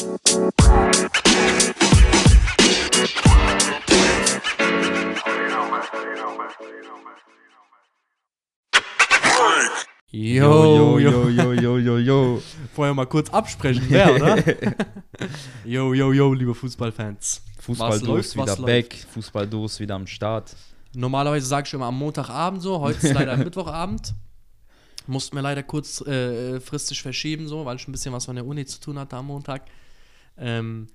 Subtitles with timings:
[0.00, 0.18] Yo,
[10.98, 12.42] yo, yo, yo, yo, yo.
[12.74, 14.42] Vorher mal kurz absprechen, wer, oder?
[15.66, 17.42] yo, yo, yo, liebe Fußballfans.
[17.56, 20.56] Was Fußball läuft, ist wieder back, Fußball ist wieder am Start.
[20.94, 24.14] Normalerweise sage ich immer am Montagabend so, heute ist leider Mittwochabend.
[25.06, 28.46] Mussten wir leider kurz äh, fristig verschieben, so, weil ich ein bisschen was von der
[28.46, 29.66] Uni zu tun hatte am Montag.
[30.40, 30.88] Ähm,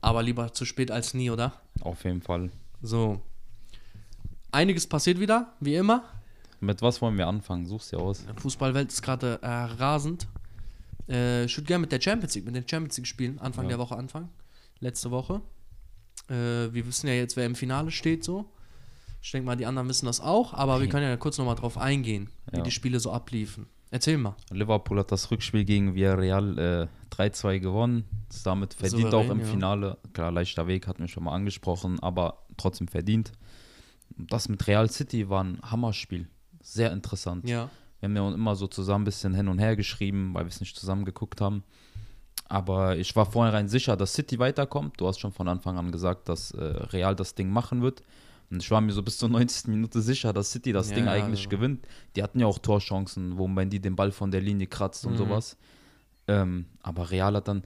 [0.00, 1.60] aber lieber zu spät als nie, oder?
[1.80, 2.50] Auf jeden Fall.
[2.80, 3.20] So.
[4.50, 6.04] Einiges passiert wieder, wie immer.
[6.60, 7.66] Mit was wollen wir anfangen?
[7.66, 8.24] Such's dir aus.
[8.24, 10.28] Die Fußballwelt ist gerade äh, rasend.
[11.08, 13.70] Äh, ich würde gerne mit der Champions League, mit den Champions League spielen, Anfang Ja.
[13.70, 14.28] der Woche anfangen.
[14.78, 15.40] Letzte Woche.
[16.28, 16.34] Äh,
[16.72, 18.44] wir wissen ja jetzt, wer im Finale steht, so.
[19.20, 21.78] Ich denke mal, die anderen wissen das auch, aber wir können ja kurz nochmal drauf
[21.78, 22.62] eingehen, wie Ja.
[22.64, 23.66] die Spiele so abliefen.
[23.92, 24.34] Erzähl mal.
[24.50, 28.04] Liverpool hat das Rückspiel gegen Villarreal äh, 3-2 gewonnen.
[28.30, 29.44] Ist damit verdient Souverän, auch im ja.
[29.44, 29.98] Finale.
[30.14, 33.32] Klar, leichter Weg, hatten wir schon mal angesprochen, aber trotzdem verdient.
[34.16, 36.26] Das mit Real City war ein Hammerspiel.
[36.62, 37.46] Sehr interessant.
[37.46, 37.68] Ja.
[38.00, 40.60] Wir haben ja immer so zusammen ein bisschen hin und her geschrieben, weil wir es
[40.60, 41.62] nicht zusammen geguckt haben.
[42.48, 44.98] Aber ich war vornherein sicher, dass City weiterkommt.
[44.98, 48.02] Du hast schon von Anfang an gesagt, dass äh, Real das Ding machen wird.
[48.52, 49.68] Und ich war mir so bis zur 90.
[49.68, 51.48] Minute sicher, dass City das Ja, Ding eigentlich ja.
[51.48, 51.86] gewinnt.
[52.14, 55.12] Die hatten ja auch Torchancen, wo man die den Ball von der Linie kratzt und
[55.14, 55.16] Mhm.
[55.18, 55.56] sowas.
[56.28, 57.64] Ähm, aber Real hat dann,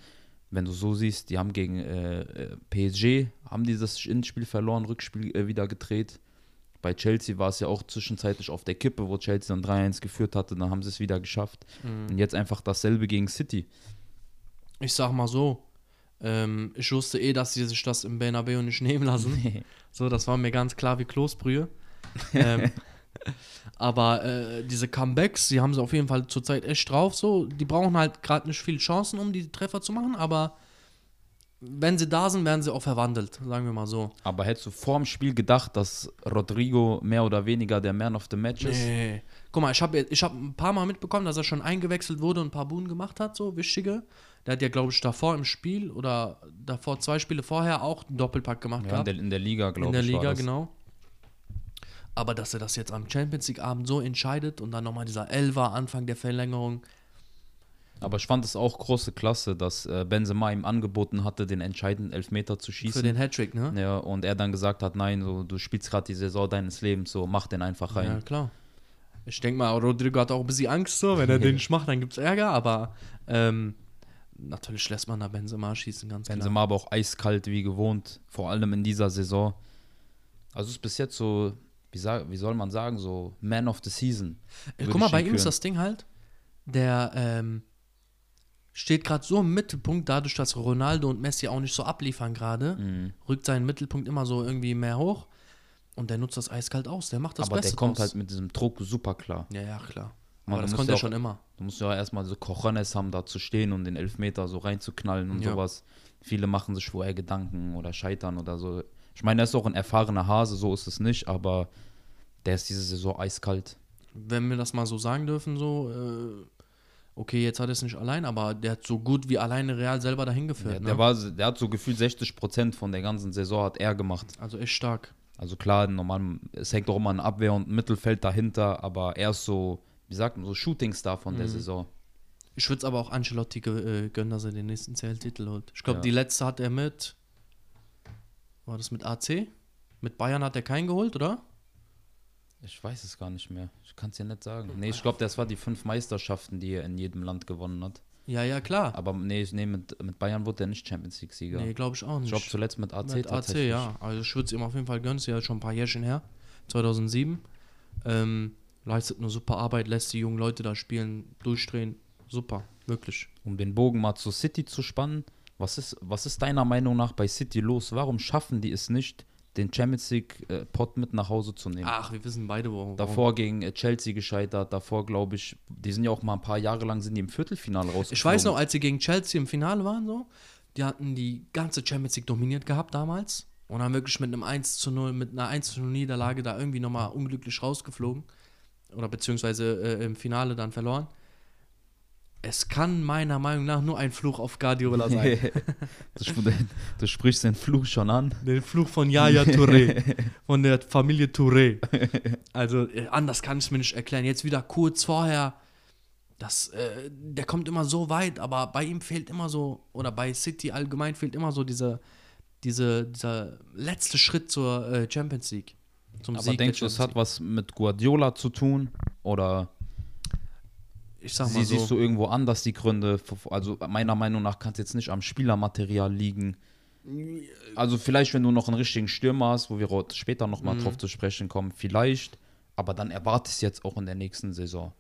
[0.51, 4.85] wenn du so siehst, die haben gegen äh, äh, PSG, haben die das Hinspiel verloren,
[4.85, 6.21] Rückspiel äh, wieder gedreht.
[6.83, 10.37] Bei Chelsea war es ja auch zwischenzeitlich auf der Kippe, wo Chelsea dann 3-1 geführt
[10.37, 11.67] hatte, dann haben sie es wieder geschafft.
[11.83, 12.13] Mhm.
[12.13, 13.67] Und jetzt einfach dasselbe gegen City.
[14.79, 15.65] Ich sag mal so,
[16.21, 19.65] ähm, ich wusste eh, dass sie sich das im Bernabeu nicht nehmen lassen.
[19.93, 21.69] So, das war mir ganz klar wie Kloßbrühe.
[22.35, 22.71] ähm,
[23.79, 27.15] aber äh, diese Comebacks, die haben sie auf jeden Fall zurzeit echt drauf.
[27.15, 30.59] So, die brauchen halt gerade nicht viele Chancen, um die Treffer zu machen, aber
[31.61, 34.11] wenn sie da sind, werden sie auch verwandelt, sagen wir mal so.
[34.23, 38.27] Aber hättest du vor dem Spiel gedacht, dass Rodrigo mehr oder weniger der Man of
[38.31, 38.79] the Match ist?
[38.79, 39.23] Nee.
[39.53, 42.43] Guck mal, ich habe ich hab ein paar Mal mitbekommen, dass er schon eingewechselt wurde
[42.43, 44.03] und ein paar Buhnen gemacht hat, so wichtige.
[44.47, 48.17] Der hat ja, glaube ich, davor im Spiel oder davor zwei Spiele vorher auch einen
[48.17, 49.07] Doppelpack gemacht Ja, in, gehabt.
[49.09, 50.07] der, in der Liga, glaube in ich.
[50.07, 50.69] der war Liga, genau.
[52.15, 55.73] Aber dass er das jetzt am Champions League-Abend so entscheidet und dann nochmal dieser Elfer
[55.73, 56.83] Anfang der Verlängerung.
[58.01, 62.13] Aber ich fand es auch große Klasse, dass äh, Benzema ihm angeboten hatte, den entscheidenden
[62.13, 63.03] Elfmeter zu Für schießen.
[63.03, 63.73] den Hattrick, ne?
[63.79, 67.11] ja, und er dann gesagt hat, nein, so, du spielst gerade die Saison deines Lebens,
[67.13, 68.07] so mach den einfach rein.
[68.09, 68.51] Ja, klar.
[69.25, 71.89] Ich denke mal, Rodrigo hat auch ein bisschen Angst so, wenn er den nicht macht,
[71.89, 72.95] dann gibt es Ärger, aber
[73.29, 73.75] ähm,
[74.39, 76.37] natürlich lässt man da Benzema schießen, ganz klar.
[76.37, 79.55] Benzema aber auch eiskalt wie gewohnt, vor allem in dieser Saison.
[80.53, 81.53] Also es ist bis jetzt so,
[81.93, 84.39] wie, sag, wie soll man sagen, so Man of the Season.
[84.79, 86.07] Äh, Guck mal, bei ihm ist das Ding halt,
[86.65, 87.63] der ähm,
[88.73, 92.77] steht gerade so im Mittelpunkt, dadurch, dass Ronaldo und Messi auch nicht so abliefern gerade,
[92.77, 93.13] Mhm.
[93.29, 95.27] rückt seinen Mittelpunkt immer so irgendwie mehr hoch
[95.95, 97.09] und der nutzt das eiskalt aus.
[97.09, 98.09] Der macht das aber Beste der kommt draus.
[98.09, 99.47] halt mit diesem Druck super klar.
[99.53, 100.15] Ja, ja, klar.
[100.47, 101.39] Man, Aber das konnte ja er schon immer.
[101.57, 105.31] Du musst ja erstmal so Cojones haben, da zu stehen und den Elfmeter so reinzuknallen
[105.31, 105.51] und Ja.
[105.53, 105.83] sowas.
[106.21, 108.83] Viele machen sich vorher Gedanken oder scheitern oder so.
[109.15, 111.69] Ich meine, er ist auch ein erfahrener Hase, so ist es nicht, aber
[112.45, 113.77] der ist diese Saison eiskalt.
[114.15, 116.47] Wenn wir das mal so sagen dürfen, so, äh,
[117.17, 120.01] okay, jetzt hat er es nicht allein, aber der hat so gut wie alleine Real
[120.01, 120.75] selber dahin geführt.
[120.75, 120.87] Der, ne?
[120.87, 124.27] der, war, der hat so gefühlt 60 Prozent von der ganzen Saison hat er gemacht.
[124.39, 125.13] also echt stark.
[125.39, 129.31] Also klar, normal, es hängt auch immer ein Abwehr und ein Mittelfeld dahinter, aber er
[129.31, 131.39] ist so, wie sagt man, so Shootingstar von Mhm.
[131.39, 131.87] der Saison.
[132.55, 135.73] Ich würde es aber auch Ancelotti äh, gönnen, dass er den nächsten CL-Titel holt.
[135.75, 136.03] Ich glaube, Ja.
[136.03, 137.15] die letzte hat er mit.
[138.65, 139.49] War das mit AC?
[140.01, 141.43] Mit Bayern hat er keinen geholt, oder?
[142.63, 143.69] Ich weiß es gar nicht mehr.
[143.85, 144.71] Ich kann es dir nicht sagen.
[144.77, 148.01] Nee, ich glaube, das war die fünf Meisterschaften, die er in jedem Land gewonnen hat.
[148.27, 148.95] Ja, ja, klar.
[148.97, 151.61] Aber nee, nee mit, mit Bayern wurde er nicht Champions League-Sieger.
[151.61, 152.31] Nee, glaube ich auch ich nicht.
[152.31, 153.95] glaube zuletzt mit AC mit AC, ja.
[154.01, 155.19] Also ich würde es ihm auf jeden Fall gönnen.
[155.19, 156.23] Ist ja schon ein paar Jährchen her.
[156.69, 157.39] 2007.
[158.05, 161.97] Ähm, leistet eine super Arbeit, lässt die jungen Leute da spielen, durchdrehen.
[162.29, 163.29] Super, wirklich.
[163.45, 165.25] Um den Bogen mal zu City zu spannen,
[165.59, 167.93] was ist, was ist deiner Meinung nach bei City los?
[167.93, 169.25] Warum schaffen die es nicht,
[169.57, 171.89] den Champions League-Pot mit nach Hause zu nehmen?
[171.89, 172.79] Ach, wir wissen beide, wo.
[172.79, 172.97] warum.
[172.97, 176.59] Davor gegen äh, Chelsea gescheitert, davor glaube ich, die sind ja auch mal ein paar
[176.59, 178.17] Jahre lang sind die im Viertelfinale rausgeflogen.
[178.17, 180.27] Ich weiß noch, als sie gegen Chelsea im Finale waren, so,
[180.77, 184.77] die hatten die ganze Champions League dominiert gehabt damals und haben wirklich mit einem 1
[184.77, 188.25] zu 0, mit einer 1 zu 0 Niederlage da irgendwie nochmal unglücklich rausgeflogen.
[188.97, 191.07] Oder beziehungsweise äh, im Finale dann verloren.
[192.43, 195.39] Es kann meiner Meinung nach nur ein Fluch auf Guardiola sein.
[196.15, 196.55] du, sp-
[196.99, 198.35] du sprichst den Fluch schon an.
[198.47, 200.03] Den Fluch von Yaya Touré.
[200.47, 201.79] von der Familie Touré.
[202.53, 204.25] Also, äh, anders kann ich es mir nicht erklären.
[204.25, 205.55] Jetzt wieder kurz vorher
[206.39, 210.33] das, äh, der kommt immer so weit, aber bei ihm fehlt immer so, oder bei
[210.35, 211.99] City allgemein fehlt immer so diese,
[212.63, 215.75] diese, dieser letzte Schritt zur äh, Champions League.
[216.27, 218.91] Zum aber Sieg denkst du, es hat was mit Guardiola zu tun?
[219.23, 219.69] Oder
[221.21, 221.77] ich sag mal Sie, so.
[221.77, 223.21] siehst du irgendwo anders die Gründe?
[223.49, 226.57] Also meiner Meinung nach kann es jetzt nicht am Spielermaterial liegen.
[227.77, 230.81] Also vielleicht, wenn du noch einen richtigen Stürmer hast, wo wir später nochmal mhm.
[230.81, 232.39] drauf zu sprechen kommen, vielleicht.
[232.75, 234.93] Aber dann erwartest du jetzt auch in der nächsten Saison.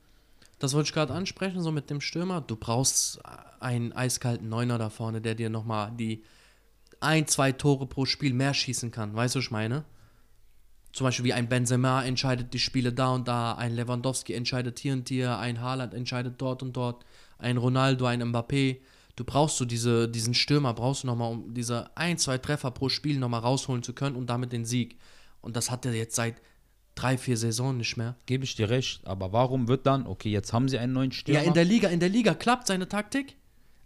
[0.60, 2.40] Das wollte ich gerade ansprechen, so mit dem Stürmer.
[2.40, 3.18] Du brauchst
[3.58, 6.22] einen eiskalten Neuner da vorne, der dir nochmal die
[7.00, 9.16] ein, zwei Tore pro Spiel mehr schießen kann.
[9.16, 9.84] Weißt du, was ich meine?
[10.96, 14.94] Zum Beispiel wie ein Benzema entscheidet die Spiele da und da, ein Lewandowski entscheidet hier
[14.94, 17.04] und hier, ein Haaland entscheidet dort und dort,
[17.36, 18.78] ein Ronaldo, ein Mbappé.
[19.14, 22.88] Du brauchst so diese, diesen Stürmer, brauchst du nochmal, um diese ein, zwei Treffer pro
[22.88, 24.96] Spiel nochmal rausholen zu können und damit den Sieg.
[25.42, 26.40] Und das hat er jetzt seit
[26.94, 28.16] drei, vier Saisonen nicht mehr.
[28.24, 31.42] Gebe ich dir recht, aber warum wird dann, okay, jetzt haben sie einen neuen Stürmer?
[31.42, 33.36] Ja, in der Liga, in der Liga klappt seine Taktik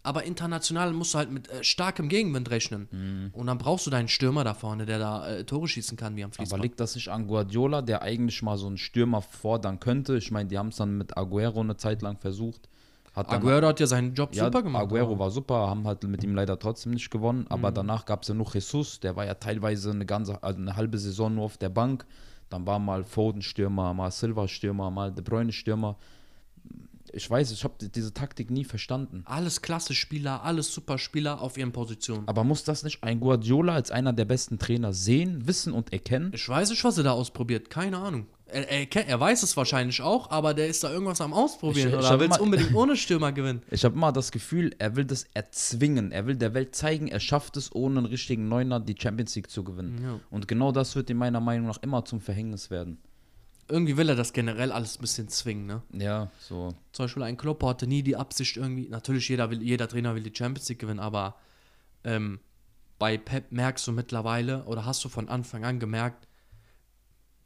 [0.02, 2.88] aber international musst du halt mit äh, starkem Gegenwind rechnen.
[2.90, 3.30] Mhm.
[3.32, 6.24] Und dann brauchst du deinen Stürmer da vorne, der da äh, Tore schießen kann wie
[6.24, 6.58] am Fließband.
[6.58, 10.16] Aber liegt das nicht an Guardiola, der eigentlich mal so einen Stürmer fordern könnte?
[10.16, 12.68] Ich meine, die haben es dann mit Aguero eine Zeit lang versucht.
[13.12, 14.84] Hat Aguero hat ja seinen Job ja, super gemacht.
[14.84, 17.46] Aguero war super, haben halt mit ihm leider trotzdem nicht gewonnen.
[17.48, 17.74] Aber mhm.
[17.74, 20.96] danach gab es ja noch Jesus, der war ja teilweise eine ganze, also eine halbe
[20.96, 22.06] Saison nur auf der Bank.
[22.48, 25.96] Dann war mal Foden Stürmer, mal Silva Stürmer, mal De Bruyne Stürmer
[27.12, 29.22] ich weiß, ich habe diese Taktik nie verstanden.
[29.26, 32.26] Alles klasse Spieler, alles super Spieler auf ihren Positionen.
[32.28, 36.32] Aber muss das nicht ein Guardiola als einer der besten Trainer sehen, wissen und erkennen?
[36.34, 37.70] Ich weiß nicht, was er da ausprobiert.
[37.70, 38.26] Keine Ahnung.
[38.52, 41.94] Er, er, er weiß es wahrscheinlich auch, aber der ist da irgendwas am Ausprobieren ich,
[41.94, 43.62] oder will es unbedingt ohne Stürmer gewinnen.
[43.70, 46.10] Ich habe immer das Gefühl, er will das erzwingen.
[46.10, 49.50] Er will der Welt zeigen, er schafft es, ohne einen richtigen Neuner die Champions League
[49.50, 50.00] zu gewinnen.
[50.02, 50.20] Ja.
[50.30, 52.98] Und genau das wird ihm meiner Meinung nach immer zum Verhängnis werden
[53.70, 55.82] irgendwie will er das generell alles ein bisschen zwingen, ne?
[55.92, 56.74] Ja, so.
[56.92, 60.22] Zum Beispiel ein Klopp hatte nie die Absicht irgendwie, natürlich jeder will, jeder Trainer will
[60.22, 61.36] die Champions League gewinnen, aber
[62.04, 62.40] ähm,
[62.98, 66.26] bei Pep merkst du mittlerweile oder hast du von Anfang an gemerkt,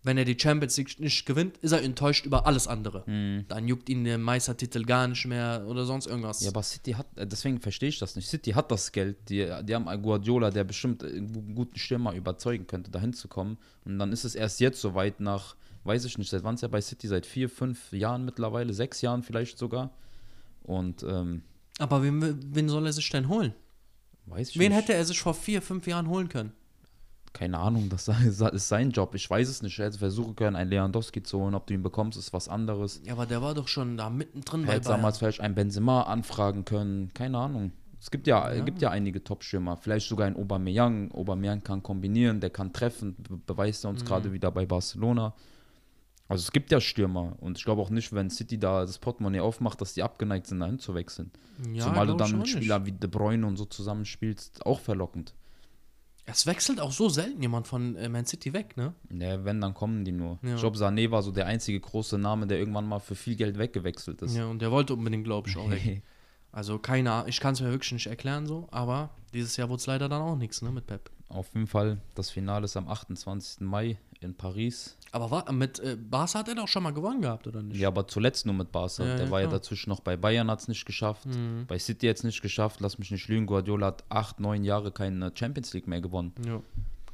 [0.05, 3.05] wenn er die Champions League nicht gewinnt, ist er enttäuscht über alles andere.
[3.07, 3.47] Mhm.
[3.49, 6.43] Dann juckt ihn der Meistertitel gar nicht mehr oder sonst irgendwas.
[6.43, 8.29] Ja, aber City hat, äh, deswegen verstehe ich das nicht.
[8.29, 9.17] City hat das Geld.
[9.31, 13.57] Die, die haben einen Guardiola, der bestimmt einen guten Stürmer überzeugen könnte, dahin zu kommen.
[13.87, 16.63] Und dann ist es erst jetzt so weit nach weiß ich nicht, seit wann ist
[16.63, 17.09] er bei City?
[17.09, 19.91] Seit vier, fünf Jahren mittlerweile, sechs Jahren vielleicht sogar.
[20.63, 21.43] Und ähm,
[21.79, 23.55] aber wen, wen soll er sich denn holen?
[24.27, 24.83] Weiß ich wen nicht.
[24.83, 26.53] hätte er sich vor vier, fünf Jahren holen können?
[27.33, 28.09] Keine Ahnung, das
[28.53, 29.15] ist sein Job.
[29.15, 29.79] Ich weiß es nicht.
[29.79, 31.55] Er hätte versuchen können, einen Lewandowski zu holen.
[31.55, 33.03] Ob du ihn bekommst, ist was anderes.
[33.05, 34.65] Ja, aber der war doch schon da mittendrin.
[34.67, 37.13] Er hätte damals vielleicht einen Benzema anfragen können.
[37.13, 37.73] Keine Ahnung.
[38.01, 38.63] Es gibt ja, ja.
[38.63, 39.77] gibt ja einige Top-Stürmer.
[39.77, 41.11] Vielleicht sogar ein Aubameyang.
[41.13, 43.17] Aubameyang kann kombinieren, der kann treffen.
[43.47, 44.07] Beweist er uns mhm.
[44.07, 45.35] gerade wieder bei Barcelona.
[46.27, 49.41] Also es gibt ja Stürmer und ich glaube auch nicht, wenn City da das Portemonnaie
[49.41, 51.31] aufmacht, dass die abgeneigt sind, dahin zu wechseln.
[51.73, 55.35] Ja, Zumal du dann mit Spielern wie De Bruyne und so zusammenspielst, auch verlockend.
[56.27, 58.95] Es wechselt auch so selten jemand von äh, Man City weg, ne?
[59.11, 60.39] Ja, wenn, dann kommen die nur.
[60.43, 60.55] Ja.
[60.55, 63.59] Ich glaube, Sané war so der einzige große Name, der irgendwann mal für viel Geld
[63.59, 64.35] weggewechselt ist.
[64.35, 66.03] Ja, und der wollte unbedingt, glaube ich, auch weg.
[66.55, 69.81] Also keine Ahnung, ich kann es mir wirklich nicht erklären so, aber dieses Jahr wurde
[69.81, 71.11] es leider dann auch nichts, ne, mit Pep.
[71.29, 73.61] Auf jeden Fall, das Finale ist am 28.
[73.63, 74.97] Mai in Paris.
[75.13, 77.79] Aber war, mit äh, Barca hat er doch schon mal gewonnen gehabt, oder nicht?
[77.79, 79.05] Ja, aber zuletzt nur mit Barca.
[79.05, 79.53] Ja, Der ja, war klar.
[79.53, 81.27] ja dazwischen noch bei Bayern, hat es nicht geschafft.
[81.27, 81.67] Mhm.
[81.67, 82.81] Bei City jetzt nicht geschafft.
[82.81, 83.47] Lass mich nicht lügen.
[83.47, 86.33] Guardiola hat acht, neun Jahre keine Champions League mehr gewonnen.
[86.47, 86.61] Ja.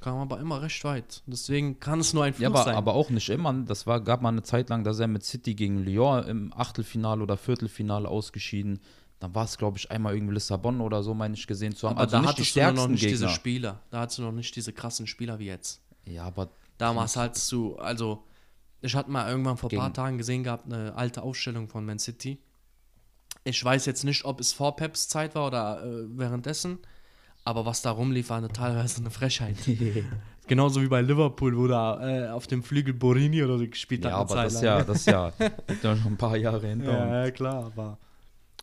[0.01, 1.23] Kam aber immer recht weit.
[1.27, 2.75] Deswegen kann es nur ein Fluch ja, aber, sein.
[2.75, 3.53] aber auch nicht immer.
[3.53, 7.23] Das war, gab mal eine Zeit lang, dass er mit City gegen Lyon im Achtelfinale
[7.23, 8.81] oder Viertelfinale ausgeschieden.
[9.21, 11.97] Dann war es, glaube ich, einmal irgendwie Lissabon oder so, meine ich, gesehen zu haben.
[11.97, 13.13] Aber also da nicht hattest die du noch nicht Gegner.
[13.13, 13.81] diese Spieler.
[13.91, 15.83] Da hattest du noch nicht diese krassen Spieler wie jetzt.
[16.07, 16.49] Ja, aber
[16.81, 18.25] Damals hattest du, also,
[18.81, 21.99] ich hatte mal irgendwann vor ein paar Tagen gesehen gehabt, eine alte Aufstellung von Man
[21.99, 22.39] City.
[23.45, 26.79] Ich weiß jetzt nicht, ob es vor Peps Zeit war oder äh, währenddessen,
[27.45, 29.57] aber was da rumlief, war eine, teilweise eine Frechheit.
[30.47, 34.13] Genauso wie bei Liverpool, wo da äh, auf dem Flügel Borini oder so gespielt ja,
[34.19, 34.31] hat.
[34.31, 35.33] Ja, aber das ja, das ja,
[35.83, 37.99] ja schon ein paar Jahre hinter ja, Ja, klar, aber.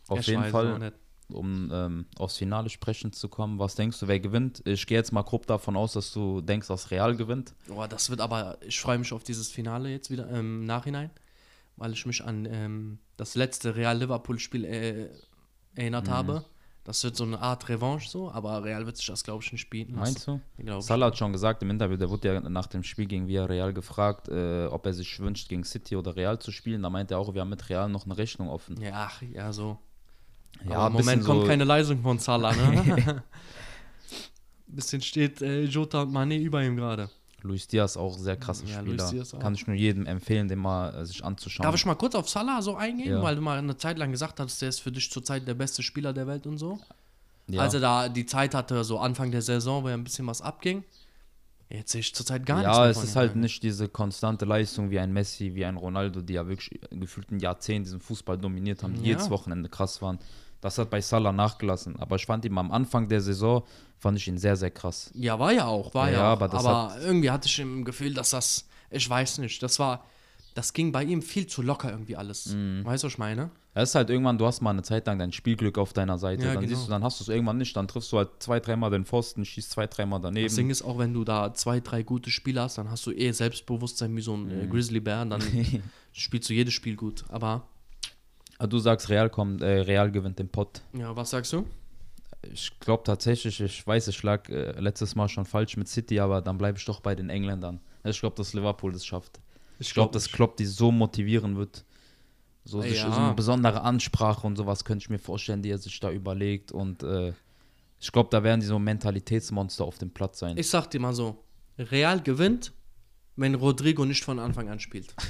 [0.08, 0.92] Auf jeden Fall
[1.32, 3.58] um ähm, aufs Finale sprechen zu kommen.
[3.58, 4.62] Was denkst du, wer gewinnt?
[4.66, 7.54] Ich gehe jetzt mal grob davon aus, dass du denkst, dass Real gewinnt.
[7.68, 11.10] Oh, das wird aber, ich freue mich auf dieses Finale jetzt wieder im Nachhinein,
[11.76, 15.08] weil ich mich an ähm, das letzte Real-Liverpool-Spiel äh,
[15.74, 16.12] erinnert mhm.
[16.12, 16.44] habe.
[16.84, 19.60] Das wird so eine Art Revanche so, aber Real wird sich das, glaube ich, nicht
[19.60, 19.94] spielen.
[19.94, 20.40] Meinst du?
[20.80, 24.28] Salah hat schon gesagt im Interview, der wurde ja nach dem Spiel gegen Villarreal gefragt,
[24.28, 26.80] äh, ob er sich wünscht, gegen City oder Real zu spielen.
[26.80, 28.80] Da meinte er auch, wir haben mit Real noch eine Rechnung offen.
[28.80, 29.78] Ja, ach, ja, so.
[30.68, 33.22] Ja, im Moment kommt so keine Leistung von Salah, ne?
[34.66, 37.08] bisschen steht äh, Jota und Mane über ihm gerade.
[37.42, 39.10] Luis Diaz auch sehr krasser Ja, Luis Spieler.
[39.10, 39.38] Diaz auch.
[39.38, 41.64] Kann ich nur jedem empfehlen, den mal äh, sich anzuschauen.
[41.64, 43.22] Darf ich mal kurz auf Salah so eingehen, Ja.
[43.22, 45.82] weil du mal eine Zeit lang gesagt hast, der ist für dich zurzeit der beste
[45.82, 46.80] Spieler der Welt und so.
[47.46, 47.62] ja.
[47.62, 50.42] Als er da die Zeit hatte, so Anfang der Saison, wo ja ein bisschen was
[50.42, 50.82] abging.
[51.70, 54.90] Jetzt sehe ich zurzeit gar nichts ja, mehr es ist halt nicht diese konstante Leistung
[54.90, 58.82] wie ein Messi, wie ein Ronaldo, die ja wirklich gefühlt ein Jahrzehnt diesen Fußball dominiert
[58.82, 59.06] haben, die Ja.
[59.08, 60.18] jedes Wochenende krass waren.
[60.62, 61.96] Das hat bei Salah nachgelassen.
[62.00, 63.62] Aber ich fand ihn am Anfang der Saison,
[63.98, 65.10] fand ich ihn sehr, sehr krass.
[65.14, 66.40] Ja, war ja auch, war Ja, ja, ja, auch.
[66.40, 70.04] aber Aber, das irgendwie hatte ich im Gefühl, dass das, ich weiß nicht, das war,
[70.54, 72.46] das ging bei ihm viel zu locker irgendwie alles.
[72.46, 72.84] Mhm.
[72.84, 73.50] Weißt du, was ich meine?
[73.80, 76.46] Es ist halt irgendwann, du hast mal eine Zeit lang dein Spielglück auf deiner Seite.
[76.46, 76.74] Ja, dann genau.
[76.76, 77.76] siehst du, dann hast du es irgendwann nicht.
[77.76, 80.46] Dann triffst du halt zwei, dreimal den Pfosten, schießt zwei, dreimal daneben.
[80.46, 83.12] Das Ding ist, auch wenn du da zwei, drei gute Spieler hast, dann hast du
[83.12, 84.64] eh Selbstbewusstsein wie so ein Mhm.
[84.64, 85.40] äh, Grizzly-Bär, dann
[86.12, 87.24] spielst du jedes Spiel gut.
[87.28, 87.68] Aber,
[88.60, 90.80] Ah, du sagst, Real kommt, äh, Real gewinnt den Pott.
[90.92, 91.64] ja, was sagst du?
[92.52, 96.40] Ich glaube tatsächlich, ich weiß, ich lag äh, letztes Mal schon falsch mit City, aber
[96.40, 97.80] dann bleibe ich doch bei den Engländern.
[98.04, 99.38] Ich glaube, dass Liverpool das schafft.
[99.78, 101.84] Ich glaube, dass Klopp die so motivieren wird.
[102.68, 103.10] So, sich, Ja.
[103.10, 106.70] so eine besondere Ansprache und sowas könnte ich mir vorstellen, die er sich da überlegt.
[106.70, 107.32] Und äh,
[107.98, 110.58] ich glaube, da werden die so Mentalitätsmonster auf dem Platz sein.
[110.58, 111.42] Ich sag dir mal so,
[111.78, 112.72] Real gewinnt,
[113.36, 115.14] wenn Rodrigo nicht von Anfang an spielt.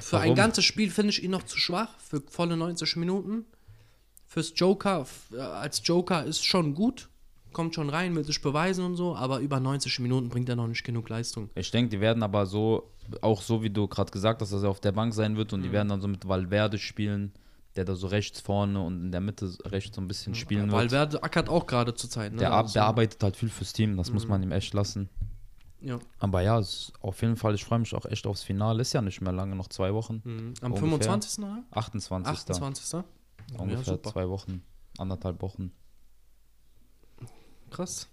[0.00, 0.34] Für ein Warum?
[0.34, 3.44] ganzes Spiel finde ich ihn noch zu schwach, für volle 90 Minuten.
[4.26, 7.08] Fürs Joker, äh, als Joker ist schon gut,
[7.52, 10.66] kommt schon rein, will sich beweisen und so, aber über 90 Minuten bringt er noch
[10.68, 11.50] nicht genug Leistung.
[11.54, 12.90] Ich denke, die werden aber so,
[13.22, 15.60] auch so wie du gerade gesagt hast, dass er auf der Bank sein wird und
[15.60, 15.64] Mhm.
[15.64, 17.32] die werden dann so mit Valverde spielen,
[17.76, 20.72] der da so rechts vorne und in der Mitte rechts so ein bisschen spielen wird.
[20.72, 22.32] Valverde ackert auch gerade zur Zeit.
[22.32, 22.38] Ne?
[22.38, 24.30] Der, Also, der arbeitet halt viel fürs Team, das muss Mhm.
[24.30, 25.08] man ihm echt lassen.
[25.80, 25.98] ja.
[26.18, 26.60] Aber ja,
[27.00, 28.80] auf jeden Fall, ich freue mich auch echt aufs Finale.
[28.82, 30.20] Ist ja nicht mehr lange, noch zwei Wochen.
[30.24, 30.54] Mhm.
[30.60, 30.98] Am Ungefähr.
[30.98, 31.44] 25.
[31.44, 31.62] oder?
[31.70, 32.32] 28.
[32.32, 33.04] 28.
[33.56, 34.10] Ungefähr super.
[34.10, 34.62] zwei Wochen,
[34.98, 35.70] anderthalb Wochen.
[37.70, 38.08] Krass.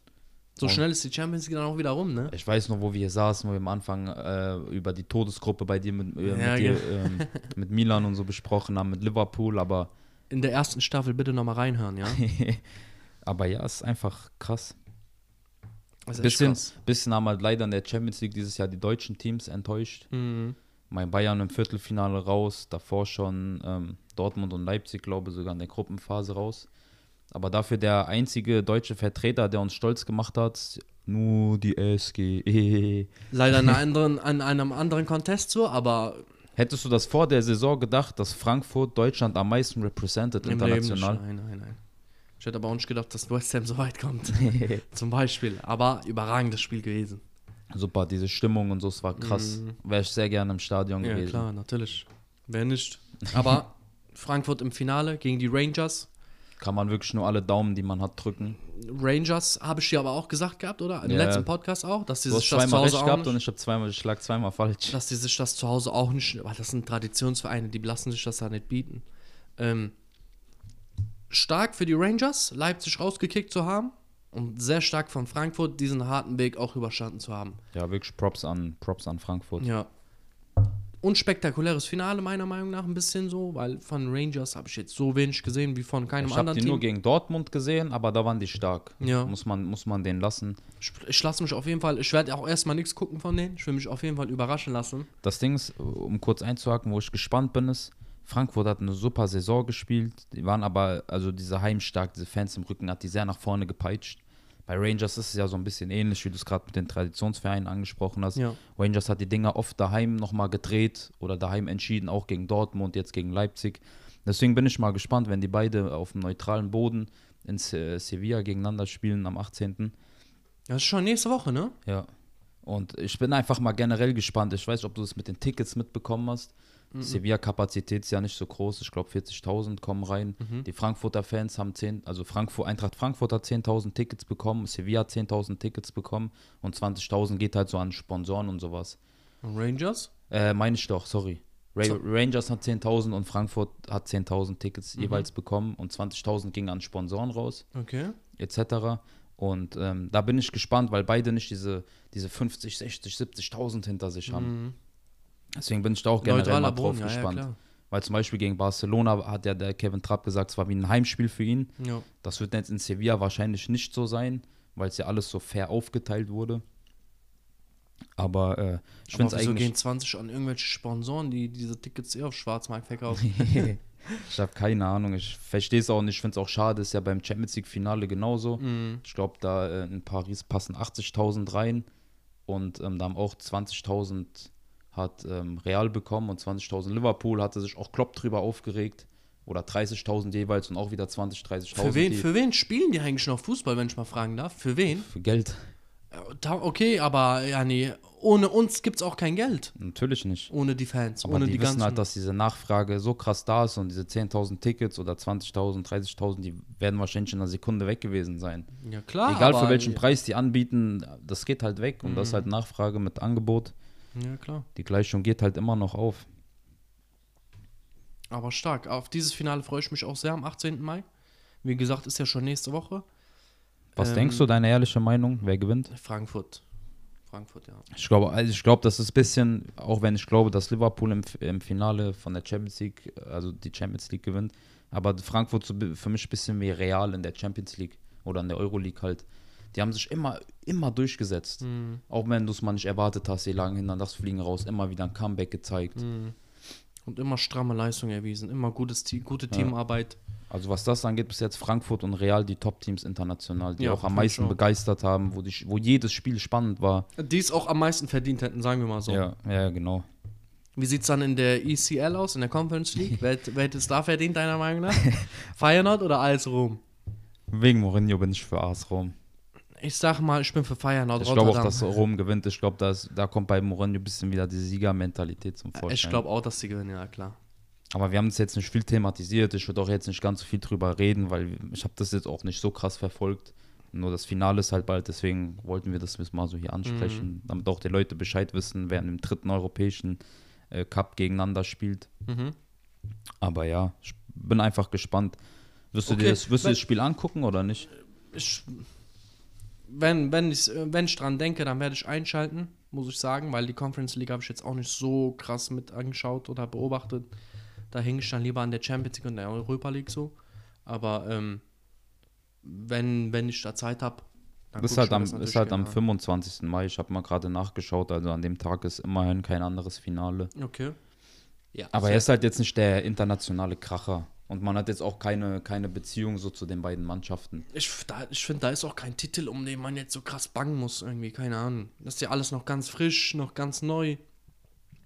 [0.58, 2.30] So Und- schnell ist die Champions League dann auch wieder rum, ne?
[2.34, 5.66] Ich weiß noch, wo wir hier saßen, wo wir am Anfang äh, über die Todesgruppe
[5.66, 7.20] bei dir mit, äh, Ja, mit, dir, ähm,
[7.58, 9.90] mit Milan und so besprochen haben, mit Liverpool, aber,
[10.30, 12.08] In der ersten Staffel bitte nochmal reinhören, ja?
[13.26, 14.76] aber ja, es ist einfach krass.
[16.08, 16.74] Ist Bisschen, krass.
[16.86, 20.08] bisschen haben halt leider in der Champions League dieses Jahr die deutschen Teams enttäuscht.
[20.12, 20.56] Mhm.
[20.90, 25.60] Mein Bayern im Viertelfinale raus, davor schon ähm, Dortmund und Leipzig, glaube ich, sogar in
[25.60, 26.70] der Gruppenphase raus.
[27.36, 33.08] Aber dafür der einzige deutsche Vertreter, der uns stolz gemacht hat, nur die SG.
[33.34, 36.16] Leider in, einer anderen, an einem anderen Contest so, aber
[36.54, 40.62] Hättest du das vor der Saison gedacht, dass Frankfurt Deutschland am meisten represented im Leben
[40.62, 41.16] international?
[41.16, 41.78] Nein, nein, nein.
[42.40, 44.32] Ich hätte aber auch nicht gedacht, dass West Ham so weit kommt.
[44.94, 45.60] Zum Beispiel.
[45.62, 47.20] Aber überragendes Spiel gewesen.
[47.74, 49.62] Super, diese Stimmung und so, es war krass.
[49.84, 51.04] Wäre ich sehr gerne im Stadion.
[51.04, 51.32] Ja, gewesen.
[51.32, 52.06] klar, natürlich.
[52.48, 52.98] Wer nicht.
[53.34, 53.76] Aber
[54.14, 56.08] Frankfurt im Finale gegen die Rangers.
[56.60, 58.56] Kann man wirklich nur alle Daumen, die man hat, drücken.
[59.00, 61.04] Rangers habe ich dir aber auch gesagt gehabt, oder?
[61.04, 61.18] Im Ja.
[61.18, 63.44] letzten Podcast auch, dass die sich das zu zweimal Hause recht auch gehabt und nicht,
[63.44, 64.92] ich habe zweimal, ich lag zweimal falsch.
[64.92, 68.24] dass die sich das zu Hause auch nicht, weil das sind Traditionsvereine, die lassen sich
[68.24, 69.04] das da nicht bieten.
[69.58, 69.92] Ähm,
[71.30, 73.92] stark für die Rangers, Leipzig rausgekickt zu haben
[74.32, 77.54] und sehr stark von Frankfurt, diesen harten Weg auch überstanden zu haben.
[77.74, 79.64] Ja, wirklich Props an, Props an Frankfurt.
[79.66, 79.88] Ja.
[81.06, 85.16] Unspektakuläres Finale meiner Meinung nach ein bisschen so, weil von Rangers habe ich jetzt so
[85.16, 86.70] wenig gesehen wie von keinem Ich habe anderen die Team.
[86.70, 88.96] nur gegen Dortmund gesehen, aber da waren die stark.
[89.00, 89.24] Ja.
[89.24, 90.56] Muss man, muss man den lassen.
[90.80, 93.56] Ich, ich lasse mich auf jeden Fall, ich werde auch erstmal nichts gucken von denen.
[93.56, 95.06] Ich will mich auf jeden Fall überraschen lassen.
[95.22, 97.92] Das Ding ist, um kurz einzuhaken, wo ich gespannt bin, ist,
[98.24, 100.14] Frankfurt hat eine super Saison gespielt.
[100.34, 103.68] Die waren aber, also diese heimstark, diese Fans im Rücken, hat die sehr nach vorne
[103.68, 104.20] gepeitscht.
[104.66, 106.88] Bei Rangers ist es ja so ein bisschen ähnlich, wie du es gerade mit den
[106.88, 108.38] Traditionsvereinen angesprochen hast.
[108.38, 108.56] Ja.
[108.80, 113.14] Rangers hat die Dinger oft daheim nochmal gedreht oder daheim entschieden, auch gegen Dortmund, jetzt
[113.14, 113.80] gegen Leipzig.
[114.26, 117.08] Deswegen bin ich mal gespannt, wenn die beide auf dem neutralen Boden
[117.44, 119.94] in Se- Sevilla gegeneinander spielen am 18.
[120.68, 121.70] Das ist schon nächste Woche, ne?
[121.86, 122.08] Ja.
[122.64, 124.52] Und ich bin einfach mal generell gespannt.
[124.54, 126.56] Ich weiß ob du das mit den Tickets mitbekommen hast.
[126.96, 127.02] Mhm.
[127.04, 128.82] Sevilla-Kapazität ist ja nicht so groß.
[128.82, 130.36] Ich glaube, 40.000 kommen rein.
[130.40, 130.64] Mhm.
[130.64, 135.10] Die Frankfurter Fans haben 10, also Frankfurt, Eintracht Frankfurt hat 10.000 Tickets bekommen, Sevilla hat
[135.12, 138.98] 10.000 Tickets bekommen und 20.000 geht halt so an Sponsoren und sowas.
[139.42, 140.12] Und Rangers?
[140.32, 141.42] Äh, meine ich doch, sorry.
[141.76, 142.00] Ra So.
[142.02, 145.02] Rangers hat 10.000 und Frankfurt hat 10.000 Tickets Mhm.
[145.04, 148.12] jeweils bekommen und 20.000 gingen an Sponsoren raus Okay.
[148.38, 149.02] etc.
[149.38, 151.84] Und ähm, da bin ich gespannt, weil beide nicht diese,
[152.14, 154.74] diese 50, 60, 70.000 hinter sich haben.
[155.56, 157.40] Deswegen bin ich da auch generell mal drauf Boden, ja, ja, gespannt.
[157.40, 157.56] klar.
[157.90, 160.88] weil zum Beispiel gegen Barcelona hat ja der Kevin Trapp gesagt, es war wie ein
[160.88, 161.70] Heimspiel für ihn.
[161.86, 162.02] Ja.
[162.24, 164.42] Das wird jetzt in Sevilla wahrscheinlich nicht so sein,
[164.76, 166.62] weil es ja alles so fair aufgeteilt wurde.
[168.18, 169.68] Aber äh, ich finde es eigentlich.
[169.68, 173.34] gehen 20 an irgendwelche Sponsoren, die diese Tickets eh auf Schwarzmarkt verkaufen?
[174.30, 175.14] ich habe keine Ahnung.
[175.14, 176.16] Ich verstehe es auch nicht.
[176.16, 176.82] Ich finde es auch schade.
[176.82, 178.58] Ist ja beim Champions League Finale genauso.
[178.58, 179.00] Mhm.
[179.04, 181.84] Ich glaube, da äh, in Paris passen 80.000 rein.
[182.46, 184.50] und ähm, da haben auch 20.000
[184.96, 189.08] hat ähm, Real bekommen und 20.000 Liverpool, hatte sich auch Klopp drüber aufgeregt.
[189.48, 191.76] Oder 30.000 jeweils und auch wieder 20, 30.000.
[191.76, 194.54] Für wen, für wen spielen die eigentlich noch Fußball, wenn ich mal fragen darf?
[194.58, 195.04] Für wen?
[195.04, 195.56] für Geld.
[196.10, 199.72] Äh, okay, aber ja, nee, ohne uns gibt es auch kein Geld.
[199.78, 200.52] Natürlich nicht.
[200.52, 201.84] Ohne die Fans, Aber ohne die, die, wissen ganzen.
[201.84, 206.42] halt, dass diese Nachfrage so krass da ist und diese 10.000 Tickets oder 20.000, 30.000,
[206.42, 208.66] die werden wahrscheinlich in einer Sekunde weg gewesen sein.
[208.90, 209.36] ja, klar.
[209.36, 212.04] Egal für welchen Preis die anbieten, das geht halt weg.
[212.04, 212.36] Und das ist Mhm.
[212.38, 213.74] halt Nachfrage mit Angebot.
[214.24, 214.64] Ja, klar.
[214.78, 216.26] Die Gleichung geht halt immer noch auf.
[218.30, 218.88] Aber stark.
[218.88, 220.82] Auf dieses Finale freue ich mich auch sehr am 18.
[220.82, 221.04] Mai.
[221.64, 223.04] Wie gesagt, ist ja schon nächste Woche.
[223.96, 225.40] Was Ähm, denkst du, deine ehrliche Meinung?
[225.42, 225.90] Wer gewinnt?
[226.02, 226.62] Frankfurt.
[227.30, 227.74] Frankfurt, ja.
[227.96, 231.12] Ich glaube, also ich glaube, das ist ein bisschen, auch wenn ich glaube, dass Liverpool
[231.12, 234.54] im, im Finale von der Champions League, also die Champions League gewinnt,
[234.92, 238.58] aber Frankfurt für mich ein bisschen wie Real in der Champions League oder in der
[238.58, 239.26] Euroleague halt.
[239.76, 241.62] Die haben sich immer, immer durchgesetzt.
[241.64, 242.00] Mhm.
[242.10, 244.90] Auch wenn du es mal nicht erwartet hast, sie lagen hinter das Fliegen raus, immer
[244.90, 245.98] wieder ein Comeback gezeigt.
[245.98, 246.34] Mhm.
[247.06, 248.50] Und immer stramme Leistung erwiesen.
[248.50, 250.18] Immer gutes gute Teamarbeit.
[250.50, 254.04] Also was das angeht, bis jetzt Frankfurt und Real die Top-Teams international, die Ja, auch
[254.04, 254.50] am meisten auch.
[254.50, 257.06] begeistert haben, wo, die, wo jedes Spiel spannend war.
[257.18, 259.12] Die es auch am meisten verdient hätten, sagen wir mal so.
[259.12, 260.04] Ja, ja, genau.
[260.76, 263.18] Wie sieht es dann in der ECL aus, in der Conference League?
[263.22, 264.96] wer, wer hätte es da verdient, deiner Meinung nach?
[265.56, 266.80] Feyenoord oder AS Rom?
[267.48, 269.14] Wegen Mourinho bin ich für AS Rom.
[269.86, 272.46] Ich sag mal, ich bin für Feyenoord Ich glaube auch, dass Rom gewinnt.
[272.46, 272.78] Ich glaube,
[273.14, 275.96] da kommt bei Mourinho ein bisschen wieder die Siegermentalität zum Vorschein.
[275.96, 277.38] ich glaube auch, dass sie gewinnen, ja klar.
[277.94, 279.54] Aber wir haben es jetzt nicht viel thematisiert.
[279.54, 282.28] Ich würde auch jetzt nicht ganz so viel drüber reden, weil ich habe das jetzt
[282.28, 283.54] auch nicht so krass verfolgt.
[283.92, 287.42] Nur das Finale ist halt bald, deswegen wollten wir das jetzt mal so hier ansprechen,
[287.46, 290.20] damit auch die Leute Bescheid wissen, wer im dritten europäischen
[290.70, 292.10] äh, Cup gegeneinander spielt.
[292.28, 292.52] Mhm.
[293.40, 295.38] Aber ja, ich bin einfach gespannt.
[295.94, 297.88] Wirst du Okay, dir das, wirst du das Spiel angucken oder nicht?
[298.34, 298.66] Ich,
[299.98, 303.66] wenn, wenn, ich, wenn ich dran denke, dann werde ich einschalten, muss ich sagen, weil
[303.66, 307.26] die Conference League habe ich jetzt auch nicht so krass mit angeschaut oder beobachtet.
[307.92, 310.36] Da hänge ich dann lieber an der Champions League und der Europa League so.
[310.84, 311.62] Aber ähm,
[312.62, 314.24] wenn, wenn ich da Zeit habe,
[314.72, 316.64] dann ist halt mir am, das ist halt am gerne 25.
[316.64, 316.86] Mai.
[316.86, 318.12] Ich habe mal gerade nachgeschaut.
[318.12, 320.50] Also an dem Tag ist immerhin kein anderes Finale.
[320.62, 320.92] Okay.
[321.72, 324.28] Ja, Aber er ist halt jetzt nicht der internationale Kracher.
[324.48, 327.66] Und man hat jetzt auch keine, keine Beziehung so zu den beiden Mannschaften.
[327.74, 330.48] Ich, da- ich finde, da ist auch kein Titel, um den man jetzt so krass
[330.48, 331.90] bangen muss, irgendwie, keine Ahnung.
[332.00, 334.18] Das ist ja alles noch ganz frisch, noch ganz neu.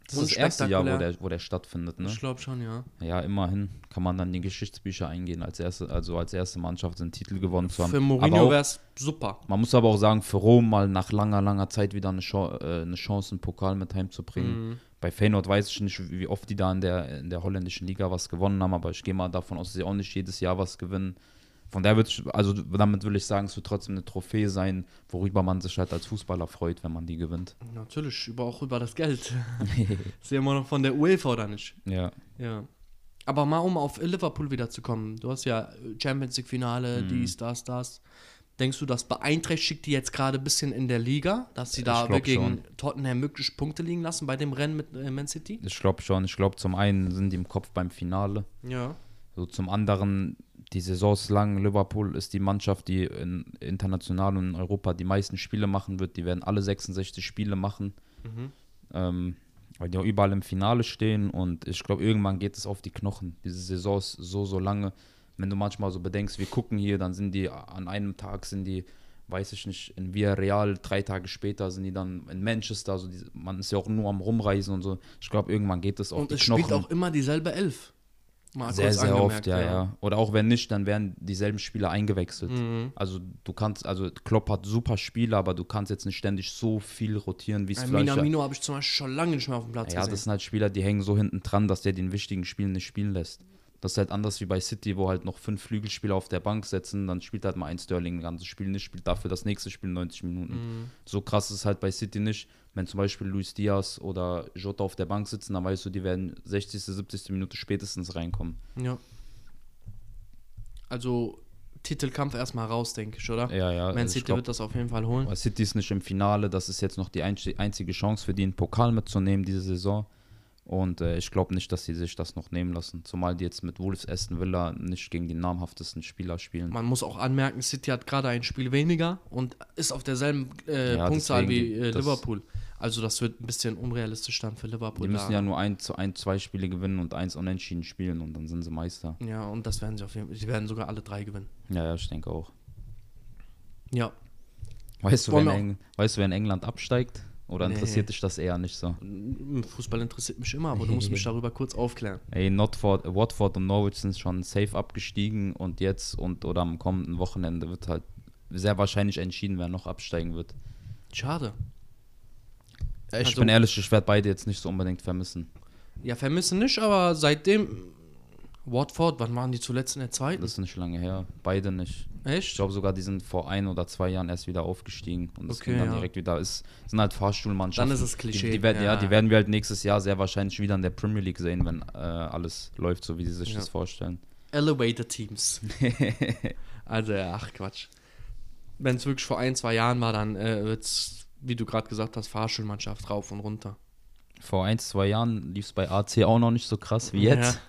[0.07, 1.99] Das ist das erste Jahr, wo der, wo der stattfindet.
[1.99, 2.07] Ne?
[2.09, 2.83] Ich glaube schon, ja.
[2.99, 5.43] Ja, immerhin kann man dann in die Geschichtsbücher eingehen.
[5.43, 7.91] Als erste, also als erste Mannschaft einen Titel gewonnen zu haben.
[7.91, 9.39] Für Mourinho wäre es super.
[9.47, 12.57] Man muss aber auch sagen, für Rom mal nach langer, langer Zeit wieder eine, Chance,
[12.59, 14.69] äh, eine Chance, einen Pokal mit heimzubringen.
[14.69, 14.79] Mhm.
[15.01, 18.11] Bei Feyenoord weiß ich nicht, wie oft die da in der, in der holländischen Liga
[18.11, 20.57] was gewonnen haben, aber ich gehe mal davon aus, dass sie auch nicht jedes Jahr
[20.57, 21.15] was gewinnen.
[21.69, 25.43] Von daher wird, also damit will ich sagen, es wird trotzdem eine Trophäe sein, worüber
[25.43, 27.55] man sich halt als Fußballer freut, wenn man die gewinnt.
[27.75, 29.33] Natürlich, über, auch über das Geld.
[30.21, 31.75] ist ja immer noch von der UEFA oder nicht?
[31.85, 32.11] Ja.
[32.39, 32.63] Ja.
[33.25, 35.17] Aber mal um auf Liverpool wieder zu kommen.
[35.17, 35.69] Du hast ja
[36.01, 37.07] Champions League Finale, Mhm.
[37.09, 38.01] dies, das, das.
[38.59, 42.07] Denkst du, das beeinträchtigt die jetzt gerade ein bisschen in der Liga, dass sie da
[42.19, 42.61] gegen.
[42.77, 45.59] Tottenham möglich Punkte liegen lassen bei dem Rennen mit äh, Man City?
[45.63, 46.25] Ich glaube schon.
[46.25, 48.45] Ich glaube, zum einen sind die im Kopf beim Finale.
[48.63, 48.95] Ja.
[49.35, 50.35] So zum anderen,
[50.73, 51.57] die Saison ist lang.
[51.63, 56.17] Liverpool ist die Mannschaft, die in, international und in Europa die meisten Spiele machen wird.
[56.17, 57.93] Die werden alle 66 Spiele machen,
[58.23, 58.51] Mhm.
[58.93, 59.35] ähm,
[59.77, 61.29] weil die auch überall im Finale stehen.
[61.29, 63.37] Und ich glaube, irgendwann geht es auf die Knochen.
[63.45, 64.91] Diese Saison ist so, so lange.
[65.39, 68.65] Wenn du manchmal so bedenkst, wir gucken hier, dann sind die an einem Tag, sind
[68.65, 68.85] die,
[69.29, 72.91] weiß ich nicht, in Villarreal, drei Tage später sind die dann in Manchester.
[72.91, 74.99] Also die, man ist ja auch nur am Rumreisen und so.
[75.21, 76.63] Ich glaube, irgendwann geht es auf Und es Knochen.
[76.63, 77.93] spielt auch immer dieselbe Elf.
[78.55, 82.49] Mal Sehr, sehr oft, ja, ja, Oder auch wenn nicht, dann werden dieselben Spieler eingewechselt.
[82.49, 82.91] Mhm.
[82.95, 86.79] Also du kannst, also Klopp hat super Spiele, aber du kannst jetzt nicht ständig so
[86.79, 88.05] viel rotieren, wie es Ein vielleicht.
[88.07, 90.23] Minamino habe ich zum Beispiel schon lange nicht mehr auf dem Platz ja, das gesehen.
[90.23, 93.13] sind halt Spieler, die hängen so hinten dran, dass der den wichtigen Spielen nicht spielen
[93.13, 93.41] lässt.
[93.81, 96.65] Das ist halt anders wie bei City, wo halt noch fünf Flügelspieler auf der Bank
[96.65, 99.69] setzen, dann spielt halt mal ein Sterling ein ganzes Spiel nicht, spielt dafür das nächste
[99.69, 100.53] Spiel 90 Minuten.
[100.53, 100.91] Mhm.
[101.05, 102.49] So krass ist es halt bei City nicht.
[102.73, 106.03] Wenn zum Beispiel Luis Diaz oder Jota auf der Bank sitzen, dann weißt du, die
[106.03, 107.29] werden 60., 70.
[107.31, 108.57] Minute spätestens reinkommen.
[108.75, 108.97] Ja.
[110.89, 111.39] Also
[111.83, 113.49] Titelkampf erstmal raus, denke ich, oder?
[113.55, 113.87] Ja, ja.
[113.87, 115.27] Man also City glaub- wird das auf jeden Fall holen.
[115.27, 118.33] Weil City ist nicht im Finale, das ist jetzt noch die einzi- einzige Chance für
[118.33, 120.05] die, einen Pokal mitzunehmen diese Saison.
[120.69, 123.03] Und äh, ich glaube nicht, dass sie sich das noch nehmen lassen.
[123.03, 126.69] Zumal die jetzt mit Wolves Aston Villa nicht gegen die namhaftesten Spieler spielen.
[126.69, 130.95] Man muss auch anmerken, City hat gerade ein Spiel weniger und ist auf derselben äh,
[130.95, 132.43] Ja, Punktzahl wie äh, Liverpool.
[132.77, 135.07] Also das wird ein bisschen unrealistisch dann für Liverpool.
[135.07, 135.33] Die müssen da.
[135.33, 138.61] ja nur ein, zu- ein, zwei Spiele gewinnen und eins unentschieden spielen und dann sind
[138.61, 139.17] sie Meister.
[139.25, 140.35] Ja, und das werden sie auf jeden Fall.
[140.37, 141.47] Sie werden sogar alle drei gewinnen.
[141.69, 142.51] Ja, ja, ich denke auch.
[143.91, 144.11] Ja.
[145.01, 147.23] Weißt du, wer in, Eng weißt du, wer in England absteigt?
[147.49, 147.73] Oder Nee.
[147.73, 148.95] interessiert dich das eher nicht so?
[149.75, 152.19] Fußball interessiert mich immer, aber du musst mich darüber kurz aufklären.
[152.31, 157.17] Ey, Notford, Watford und Norwich sind schon safe abgestiegen und jetzt und oder am kommenden
[157.17, 158.03] Wochenende wird halt
[158.51, 160.53] sehr wahrscheinlich entschieden, wer noch absteigen wird.
[161.11, 161.53] Schade.
[163.11, 165.49] Ich Also- bin ehrlich, ich werde beide jetzt nicht so unbedingt vermissen.
[166.03, 167.67] Ja, vermissen nicht, aber seitdem.
[168.71, 170.41] Watford, wann waren die zuletzt in der zweiten?
[170.41, 171.25] Das ist nicht lange her.
[171.43, 172.07] Beide nicht.
[172.25, 172.55] Ich Echt?
[172.55, 175.71] glaube sogar, die sind vor ein oder zwei Jahren erst wieder aufgestiegen und es Okay,
[175.71, 175.95] ging dann ja.
[175.95, 176.37] direkt wieder.
[176.37, 177.89] Es sind halt Fahrstuhlmannschaften.
[177.89, 178.47] Dann ist es Klischee.
[178.47, 178.93] Die, die, werden, ja.
[178.93, 178.95] Ja.
[178.97, 181.81] die werden wir halt nächstes Jahr sehr wahrscheinlich wieder in der Premier League sehen, wenn
[181.93, 183.55] äh, alles läuft, so wie sie sich Ja.
[183.55, 184.19] das vorstellen.
[184.51, 185.61] Elevator Teams.
[186.85, 187.87] also, ja, ach Quatsch.
[188.77, 191.87] Wenn es wirklich vor ein, zwei Jahren war, dann äh, wird es, wie du gerade
[191.87, 193.77] gesagt hast, Fahrschulmannschaft rauf und runter.
[194.41, 197.55] Vor ein, zwei Jahren lief es bei AC auch noch nicht so krass wie jetzt.
[197.55, 197.61] Ja.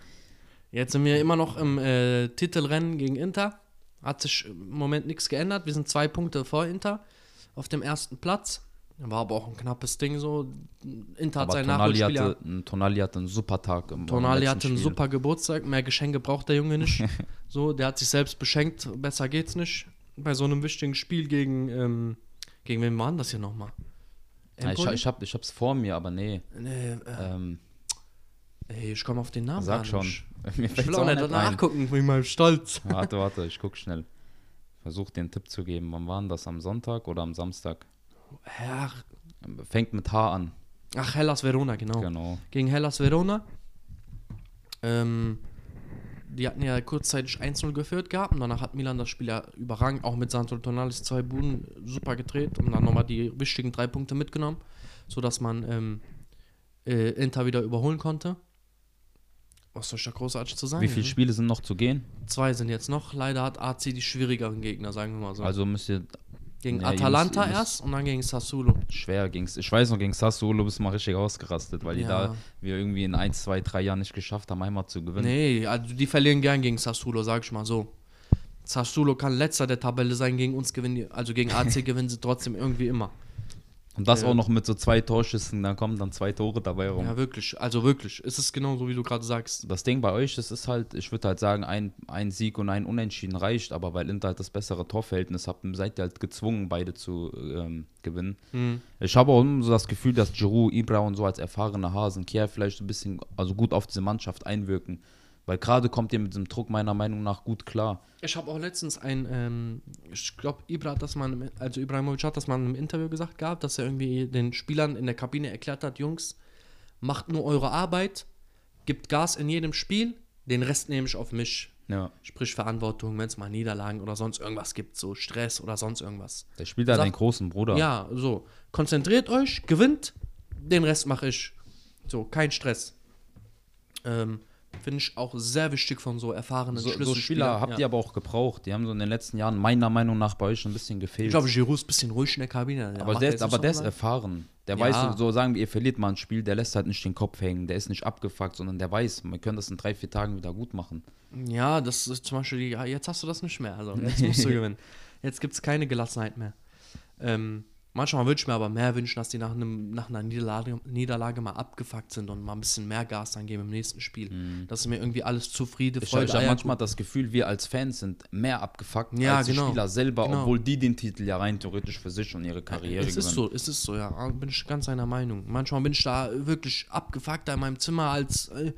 [0.72, 3.58] Jetzt sind wir immer noch im äh, Titelrennen gegen Inter.
[4.02, 5.66] Hat sich im Moment nichts geändert.
[5.66, 7.04] Wir sind zwei Punkte vor Inter
[7.54, 8.62] auf dem ersten Platz.
[8.98, 10.52] War aber auch ein knappes Ding so.
[11.16, 13.90] Inter hat seinen Tonali hatte, Tonali hatte einen super Tag.
[13.92, 14.90] Im, Tonali hatte einen Spiel.
[14.90, 15.64] super Geburtstag.
[15.64, 17.02] Mehr Geschenke braucht der Junge nicht.
[17.48, 18.88] so, der hat sich selbst beschenkt.
[18.96, 19.86] Besser geht's nicht.
[20.16, 21.70] Bei so einem wichtigen Spiel gegen.
[21.70, 22.16] Ähm,
[22.64, 23.72] gegen wen war denn das hier nochmal?
[24.60, 26.42] Ja, ich, ich, hab, ich hab's vor mir, aber nee.
[26.58, 27.58] Nee, äh, Ähm,
[28.70, 30.06] ey, ich komme auf den Namen sag schon.
[30.06, 30.24] nicht.
[30.56, 32.80] Mir Ich will auch nicht nachgucken, bin mal stolz.
[32.84, 34.04] Warte, warte, ich guck schnell.
[34.82, 35.92] Versuch den Tipp zu geben.
[35.92, 36.46] Wann war das?
[36.46, 37.84] Am Sonntag oder am Samstag?
[38.44, 39.04] Ach,
[39.68, 40.52] Fängt mit H an.
[40.96, 42.00] ach, Hellas Verona, genau.
[42.00, 42.38] Genau.
[42.50, 43.44] Gegen Hellas Verona.
[44.82, 45.38] Ähm,
[46.28, 50.04] die hatten ja kurzzeitig 1-0 geführt gehabt und danach hat Milan das Spiel ja überragend,
[50.04, 54.14] auch mit Santo Tonalis zwei Buden super gedreht und dann nochmal die wichtigen drei Punkte
[54.14, 54.58] mitgenommen,
[55.08, 56.00] sodass man ähm,
[56.86, 58.36] äh, Inter wieder überholen konnte.
[59.74, 60.82] Was soll ich da großartig zu sagen?
[60.82, 62.04] Wie viele Spiele sind noch zu gehen?
[62.26, 63.12] Zwei sind jetzt noch.
[63.14, 65.44] Leider hat AC die schwierigeren Gegner, sagen wir mal so.
[65.44, 66.02] Also müsst ihr
[66.60, 68.74] gegen ja, Atalanta ihr müsst- erst und dann gegen Sassuolo.
[68.88, 69.56] schwer ging's.
[69.56, 72.08] Ich weiß noch, gegen Sassuolo bist du mal richtig ausgerastet, weil die Ja.
[72.28, 75.26] da wir irgendwie in 1, 2, 3 Jahren nicht geschafft haben, einmal zu gewinnen.
[75.26, 77.86] Nee, also die verlieren gern gegen Sassuolo, sag ich mal so.
[78.64, 82.18] Sassuolo kann letzter der Tabelle sein, gegen uns gewinnen, die, also gegen AC gewinnen sie
[82.20, 83.10] trotzdem irgendwie immer.
[83.96, 84.28] Und das Ja.
[84.28, 87.04] auch noch mit so zwei Torschüssen, dann kommen dann zwei Tore dabei rum.
[87.06, 88.22] Ja, wirklich, also wirklich.
[88.24, 89.68] Es ist genau so, wie du gerade sagst.
[89.68, 92.68] Das Ding bei euch, das ist halt, ich würde halt sagen, ein, ein Sieg und
[92.68, 96.68] ein Unentschieden reicht, aber weil Inter halt das bessere Torverhältnis hat, seid ihr halt gezwungen,
[96.68, 98.36] beide zu ähm, gewinnen.
[98.52, 98.80] Hm.
[99.00, 102.24] Ich habe auch immer so das Gefühl, dass Giroud, Ibra und so als erfahrene Hasen,
[102.24, 105.00] Kier vielleicht ein bisschen, also gut auf diese Mannschaft einwirken.
[105.46, 108.04] Weil gerade kommt ihr mit diesem Druck meiner Meinung nach gut klar.
[108.20, 112.22] Ich habe auch letztens ein, ähm, ich glaube, Ibra hat das mal, im- also Ibrahimovic
[112.24, 115.50] hat das mal im Interview gesagt gehabt, dass er irgendwie den Spielern in der Kabine
[115.50, 116.38] erklärt hat, Jungs,
[117.00, 118.26] macht nur eure Arbeit,
[118.84, 121.72] gibt Gas in jedem Spiel, den Rest nehme ich auf mich.
[121.88, 122.12] Ja.
[122.22, 126.46] Sprich Verantwortung, wenn es mal Niederlagen oder sonst irgendwas gibt, so Stress oder sonst irgendwas.
[126.58, 127.76] Der spielt Sag- den großen Bruder.
[127.76, 128.46] Ja, so.
[128.70, 130.12] Konzentriert euch, gewinnt,
[130.56, 131.52] den Rest mache ich.
[132.06, 132.94] So, kein Stress.
[134.04, 134.40] Ähm,
[134.82, 137.14] Finde ich auch sehr wichtig von so erfahrenen So, so.
[137.14, 137.78] Spieler habt ja.
[137.80, 138.64] ihr aber auch gebraucht.
[138.66, 141.26] Die haben so in den letzten Jahren meiner Meinung nach bei euch ein bisschen gefehlt.
[141.26, 142.94] Ich glaube, Giroud ist ein bisschen ruhig in der Kabine.
[142.98, 144.48] aber der, ist, aber der ist erfahren.
[144.66, 144.84] Der Ja.
[144.84, 147.40] weiß, so sagen wir, ihr verliert mal ein Spiel, der lässt halt nicht den Kopf
[147.40, 147.66] hängen.
[147.66, 150.54] Der ist nicht abgefuckt, sondern der weiß, wir können das in drei, vier Tagen wieder
[150.54, 151.02] gut machen.
[151.46, 153.76] Ja, das ist zum Beispiel, die, ja, jetzt hast du das nicht mehr.
[153.76, 154.76] Also, jetzt musst du gewinnen.
[155.22, 156.54] Jetzt gibt es keine Gelassenheit mehr.
[157.20, 160.80] Ähm, manchmal würde ich mir aber mehr wünschen, dass die nach, einem, nach einer Niederlage,
[160.84, 164.30] Niederlage mal abgefuckt sind und mal ein bisschen mehr Gas dann geben im nächsten Spiel.
[164.68, 167.48] Das ist mir irgendwie alles zu Friede, Ich, Freude, ich habe manchmal das Gefühl, wir
[167.48, 169.62] als Fans sind mehr abgefuckt Ja, als genau.
[169.62, 170.42] die Spieler selber, Genau.
[170.42, 173.48] obwohl die den Titel ja rein theoretisch für sich und ihre Karriere Es ist gewinnen.
[173.50, 174.10] so, es ist so, ja.
[174.28, 175.44] Bin ich ganz seiner Meinung.
[175.46, 178.72] Manchmal bin ich da wirklich abgefuckt da in meinem Zimmer als äh,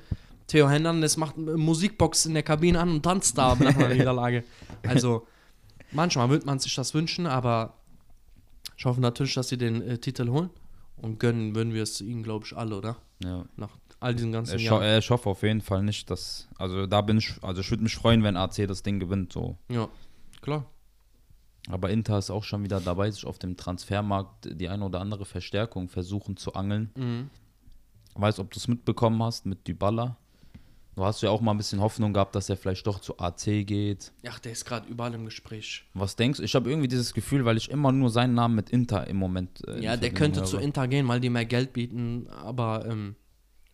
[0.48, 4.44] Theo Hernandez macht eine Musikbox in der Kabine an und tanzt da nach einer Niederlage.
[4.87, 5.27] Also,
[5.92, 7.75] manchmal würde man sich das wünschen, aber
[8.76, 10.50] ich hoffe natürlich, dass sie den äh, Titel holen.
[10.96, 12.96] Und gönnen würden wir es ihnen, glaube ich, alle, oder?
[13.24, 13.44] Ja.
[13.56, 14.98] Nach all diesen ganzen Ich, Jahren.
[14.98, 16.48] ich hoffe auf jeden Fall nicht, dass.
[16.58, 17.35] Also da bin ich.
[17.42, 19.32] Also ich würde mich freuen, wenn AC das Ding gewinnt.
[19.32, 19.56] So.
[19.68, 19.88] Ja,
[20.42, 20.66] klar.
[21.68, 25.24] Aber Inter ist auch schon wieder dabei, sich auf dem Transfermarkt die eine oder andere
[25.24, 26.90] Verstärkung versuchen zu angeln.
[26.96, 27.30] Mhm.
[28.14, 30.16] Weiß, ob du es mitbekommen hast mit Dybala.
[30.94, 33.64] Du hast ja auch mal ein bisschen Hoffnung gehabt, dass er vielleicht doch zu AC
[33.66, 34.12] geht.
[34.28, 35.85] Ach, der ist gerade überall im Gespräch.
[35.94, 36.44] Was denkst du?
[36.44, 39.66] Ich habe irgendwie dieses Gefühl, weil ich immer nur seinen Namen mit Inter im Moment.
[39.66, 40.46] äh, Ja, der könnte höre.
[40.46, 43.16] zu Inter gehen, weil die mehr Geld bieten, aber ähm,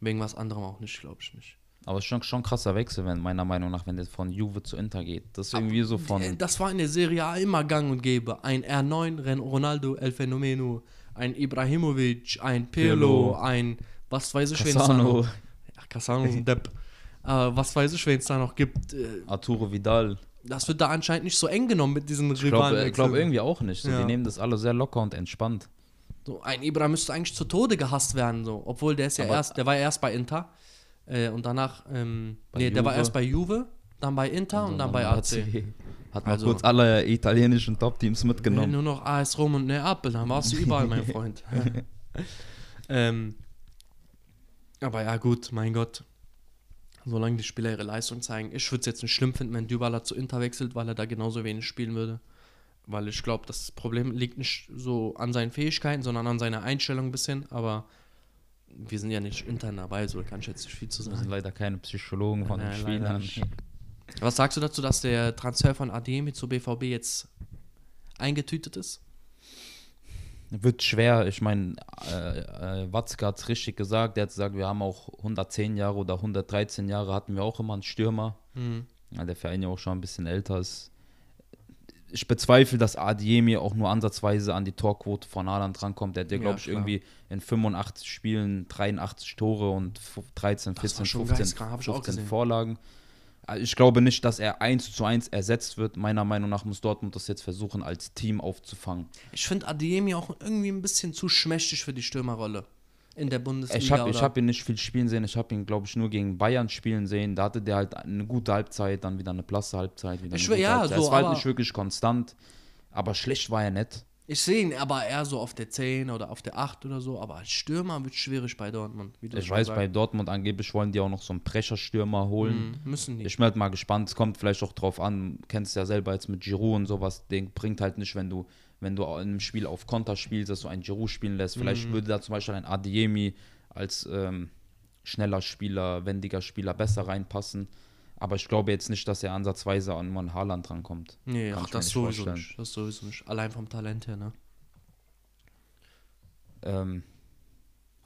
[0.00, 1.56] wegen was anderem auch nicht, glaube ich nicht.
[1.86, 4.30] Aber es ist schon, schon ein krasser Wechsel, wenn meiner Meinung nach, wenn der von
[4.30, 5.24] Juve zu Inter geht.
[5.32, 6.22] Das ist irgendwie so von.
[6.38, 8.44] Das war in der Serie A immer gang und gäbe.
[8.44, 10.82] Ein R9, Ren Ronaldo, El Fenomeno,
[11.14, 13.34] ein Ibrahimovic, ein Pirlo, Pirlo.
[13.40, 13.78] ein,
[14.10, 15.28] was weiß ich, wen Cassano, noch
[15.78, 16.70] Ach, Cassano ist ein Depp.
[17.22, 18.92] Aber was weiß ich, wen es da noch gibt.
[18.94, 20.16] Äh, Arturo Vidal.
[20.44, 22.92] Das wird da anscheinend nicht so eng genommen mit diesen Ich glaube Rivalen.
[22.92, 23.82] glaub irgendwie auch nicht.
[23.82, 23.98] So, Ja.
[24.00, 25.68] Die nehmen das alle sehr locker und entspannt.
[26.26, 28.62] So, ein Ibra müsste eigentlich zu Tode gehasst werden, so.
[28.64, 30.48] Obwohl der ist ja Aber- erst, der war ja erst bei Inter
[31.06, 32.98] äh, und danach, ähm, Bei nee, der war Juve.
[33.00, 33.66] erst bei Juve,
[34.00, 35.64] dann bei Inter und, dann bei AC.
[36.12, 38.70] Hat mal Also- kurz alle italienischen Top-Teams mitgenommen.
[38.70, 41.42] nur noch AS Rom und Neapel, dann warst du überall, mein Freund.
[42.88, 43.34] ähm,
[44.80, 46.04] aber ja, gut, mein Gott.
[47.08, 48.54] Solange die Spieler ihre Leistung zeigen.
[48.54, 51.06] Ich würde es jetzt nicht schlimm finden, wenn Dybala zu Inter wechselt, weil er da
[51.06, 52.20] genauso wenig spielen würde.
[52.86, 57.06] Weil ich glaube, das Problem liegt nicht so an seinen Fähigkeiten, sondern an seiner Einstellung
[57.06, 57.50] ein bisschen.
[57.50, 57.86] Aber
[58.68, 61.16] wir sind ja nicht intern dabei, so kann ich jetzt nicht viel zu Wir sind
[61.16, 61.30] sagen.
[61.30, 63.50] leider keine Psychologen von den Nein, leider Spielern.
[64.20, 67.28] Was sagst du dazu, dass der Transfer von Ademi zu BVB jetzt
[68.18, 69.00] eingetütet ist?
[70.50, 71.26] Wird schwer.
[71.26, 71.74] Ich meine,
[72.10, 72.38] äh,
[72.84, 74.16] äh, Watzke hat es richtig gesagt.
[74.16, 77.74] Der hat gesagt, wir haben auch 110 Jahre oder 113 Jahre hatten wir auch immer
[77.74, 78.36] einen Stürmer.
[78.54, 78.86] Hm.
[79.10, 80.90] Ja, der Verein ja auch schon ein bisschen älter ist.
[82.10, 86.16] Ich bezweifle, dass Adiemi auch nur ansatzweise an die Torquote von Haaland rankommt.
[86.16, 86.76] Der hat ja, Ja, glaube ich, klar.
[86.76, 91.70] irgendwie in 85 Spielen 83 Tore und fu- 13, Das war 14, schon 15, geisteskrank,
[91.72, 92.28] hab ich auch 15 gesehen.
[92.28, 92.78] Vorlagen.
[93.48, 95.96] Also Ich glaube nicht, dass er 1 zu 1 ersetzt wird.
[95.96, 99.06] Meiner Meinung nach muss Dortmund das jetzt versuchen, als Team aufzufangen.
[99.32, 102.64] Ich finde Adeyemi auch irgendwie ein bisschen zu schmächtig für die Stürmerrolle
[103.16, 103.82] in der Bundesliga.
[103.82, 105.24] Ich habe hab ihn nicht viel spielen sehen.
[105.24, 107.34] Ich habe ihn, glaube ich, nur gegen Bayern spielen sehen.
[107.34, 110.22] Da hatte der halt eine gute Halbzeit, dann wieder eine blasse Halbzeit.
[110.22, 110.98] Wieder eine Ich will- gute ja, Halbzeit.
[110.98, 112.36] so, es war halt nicht wirklich konstant.
[112.90, 114.04] Aber schlecht war er nicht.
[114.30, 117.18] Ich sehe ihn aber eher so auf der 10 oder auf der 8 oder so,
[117.18, 119.16] aber als Stürmer wird schwierig bei Dortmund.
[119.22, 119.74] Ich weiß, sagst.
[119.76, 122.78] bei Dortmund angeblich wollen die auch noch so einen Brecherstürmer holen.
[122.84, 123.24] Hm, müssen die.
[123.24, 124.10] Ich bin halt mal gespannt.
[124.10, 125.38] Es kommt vielleicht auch drauf an.
[125.48, 127.26] Kennst ja selber jetzt mit Giroud und sowas.
[127.28, 128.46] Den bringt halt nicht, wenn du,
[128.80, 131.56] wenn du in einem Spiel auf Konter spielst, dass du einen Giroud spielen lässt.
[131.56, 131.92] Vielleicht Mhm.
[131.94, 133.34] würde da zum Beispiel ein Adiemi
[133.70, 134.50] als ähm,
[135.04, 137.66] schneller Spieler, wendiger Spieler besser reinpassen.
[138.20, 141.18] Aber ich glaube jetzt nicht, dass er ansatzweise an einen Haaland rankommt.
[141.24, 142.34] nee, Kann ach, das sowieso vorstellen.
[142.36, 142.58] nicht.
[142.58, 143.26] Das sowieso nicht.
[143.28, 144.32] Allein vom Talent her, ne?
[146.62, 147.02] Ähm,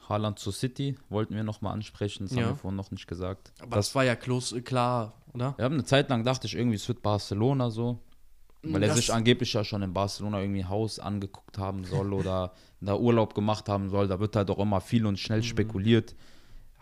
[0.09, 2.25] Haaland zu City wollten wir nochmal ansprechen.
[2.27, 2.43] Das Ja.
[2.43, 3.53] haben wir vorhin noch nicht gesagt.
[3.61, 5.55] Aber das war ja close, äh, klar, oder?
[5.57, 7.99] Wir haben eine Zeit lang dachte ich irgendwie, es wird Barcelona so.
[8.65, 12.53] Weil er Das- sich angeblich ja schon in Barcelona irgendwie Haus angeguckt haben soll oder
[12.81, 14.07] da Urlaub gemacht haben soll.
[14.07, 16.15] Da wird halt auch immer viel und schnell spekuliert.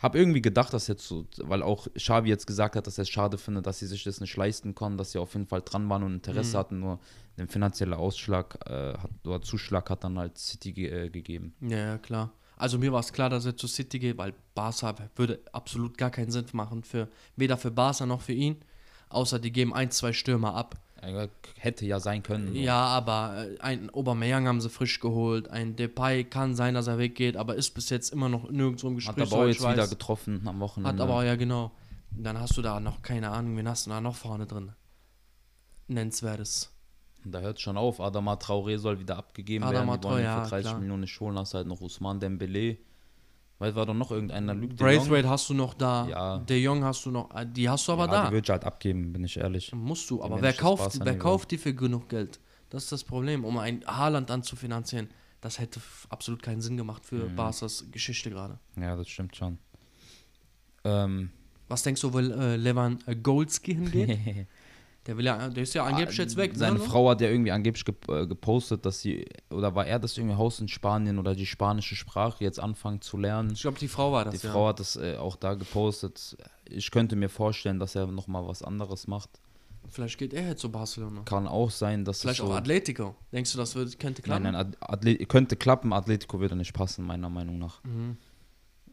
[0.01, 3.11] Hab irgendwie gedacht, dass jetzt so, weil auch Xavi jetzt gesagt hat, dass er es
[3.11, 5.89] schade findet, dass sie sich das nicht leisten konnten, dass sie auf jeden Fall dran
[5.91, 7.01] waren und Interesse hatten, nur
[7.39, 11.55] den finanziellen Ausschlag äh, hat, oder Zuschlag hat dann halt City ge äh, gegeben.
[11.61, 12.33] Ja, ja, klar.
[12.57, 16.11] Also mir war es klar, dass er zu City geht, weil Barca würde absolut gar
[16.11, 18.57] keinen Sinn machen, für, weder für Barca noch für ihn.
[19.09, 20.79] Außer die geben ein, zwei Stürmer ab.
[21.59, 22.49] Hätte ja sein können.
[22.49, 22.55] so.
[22.55, 25.49] Ja, aber äh, ein Aubameyang haben sie frisch geholt.
[25.49, 28.95] Ein Depay kann sein, dass er weggeht, aber ist bis jetzt immer noch nirgendwo im
[28.97, 29.33] Hat Gespräch.
[29.33, 29.91] aber auch jetzt ich wieder weiß.
[29.91, 31.03] getroffen am Wochenende.
[31.03, 31.71] Hat aber, ja genau.
[32.11, 34.73] Dann hast du da noch, keine Ahnung, wen hast du da noch vorne drin?
[35.89, 36.71] Nennenswertes.
[37.25, 38.01] Da hört schon auf.
[38.01, 40.01] Adama Traoré soll wieder abgegeben Adama werden.
[40.01, 40.81] Die wollen Traoré, ja, für 30 klar.
[40.81, 41.39] Millionen nicht holen.
[41.39, 42.79] Hast halt noch Usman Dembele.
[43.61, 44.75] Weil war doch noch irgendeiner Jong.
[44.75, 46.09] Braithwaite hast du noch da.
[46.09, 46.38] Ja.
[46.38, 47.33] De Jong hast du noch.
[47.35, 48.27] äh, Die hast du aber ja, da.
[48.27, 49.70] Die würde ich halt abgeben, bin ich ehrlich.
[49.75, 52.40] Musst du, aber wer kauft, wer kauft die für genug Geld?
[52.70, 55.09] Das ist das Problem, um ein Haaland dann zu finanzieren.
[55.42, 57.37] Das hätte absolut keinen Sinn gemacht für Mhm.
[57.37, 58.59] Barca's Geschichte gerade.
[58.81, 59.59] Ja, das stimmt schon.
[60.85, 61.31] Ähm,
[61.68, 64.18] Was denkst du, wo äh, Levan äh, Golski hingeht?
[65.07, 66.53] der will ja, der ist ja angeblich jetzt weg.
[66.55, 66.85] Seine ne?
[66.85, 70.61] Frau hat ja irgendwie angeblich äh, gepostet, dass sie, oder war er das irgendwie Haus
[70.61, 73.53] in Spanien oder die spanische Sprache jetzt anfangen zu lernen.
[73.55, 74.43] Ich glaube, die Frau war Die das.
[74.43, 74.53] ja.
[74.53, 76.37] Frau hat das äh, auch da gepostet.
[76.69, 79.31] Ich könnte mir vorstellen, dass er nochmal was anderes macht.
[79.89, 81.23] Vielleicht geht er jetzt zu Barcelona.
[81.23, 83.17] Kann auch sein, dass Vielleicht so, auch Atletico.
[83.33, 84.45] Denkst du, das wird, könnte klappen?
[84.45, 87.83] Nein, nein, Atle könnte klappen, Atletico würde nicht passen, meiner Meinung nach.
[87.85, 88.19] Mhm.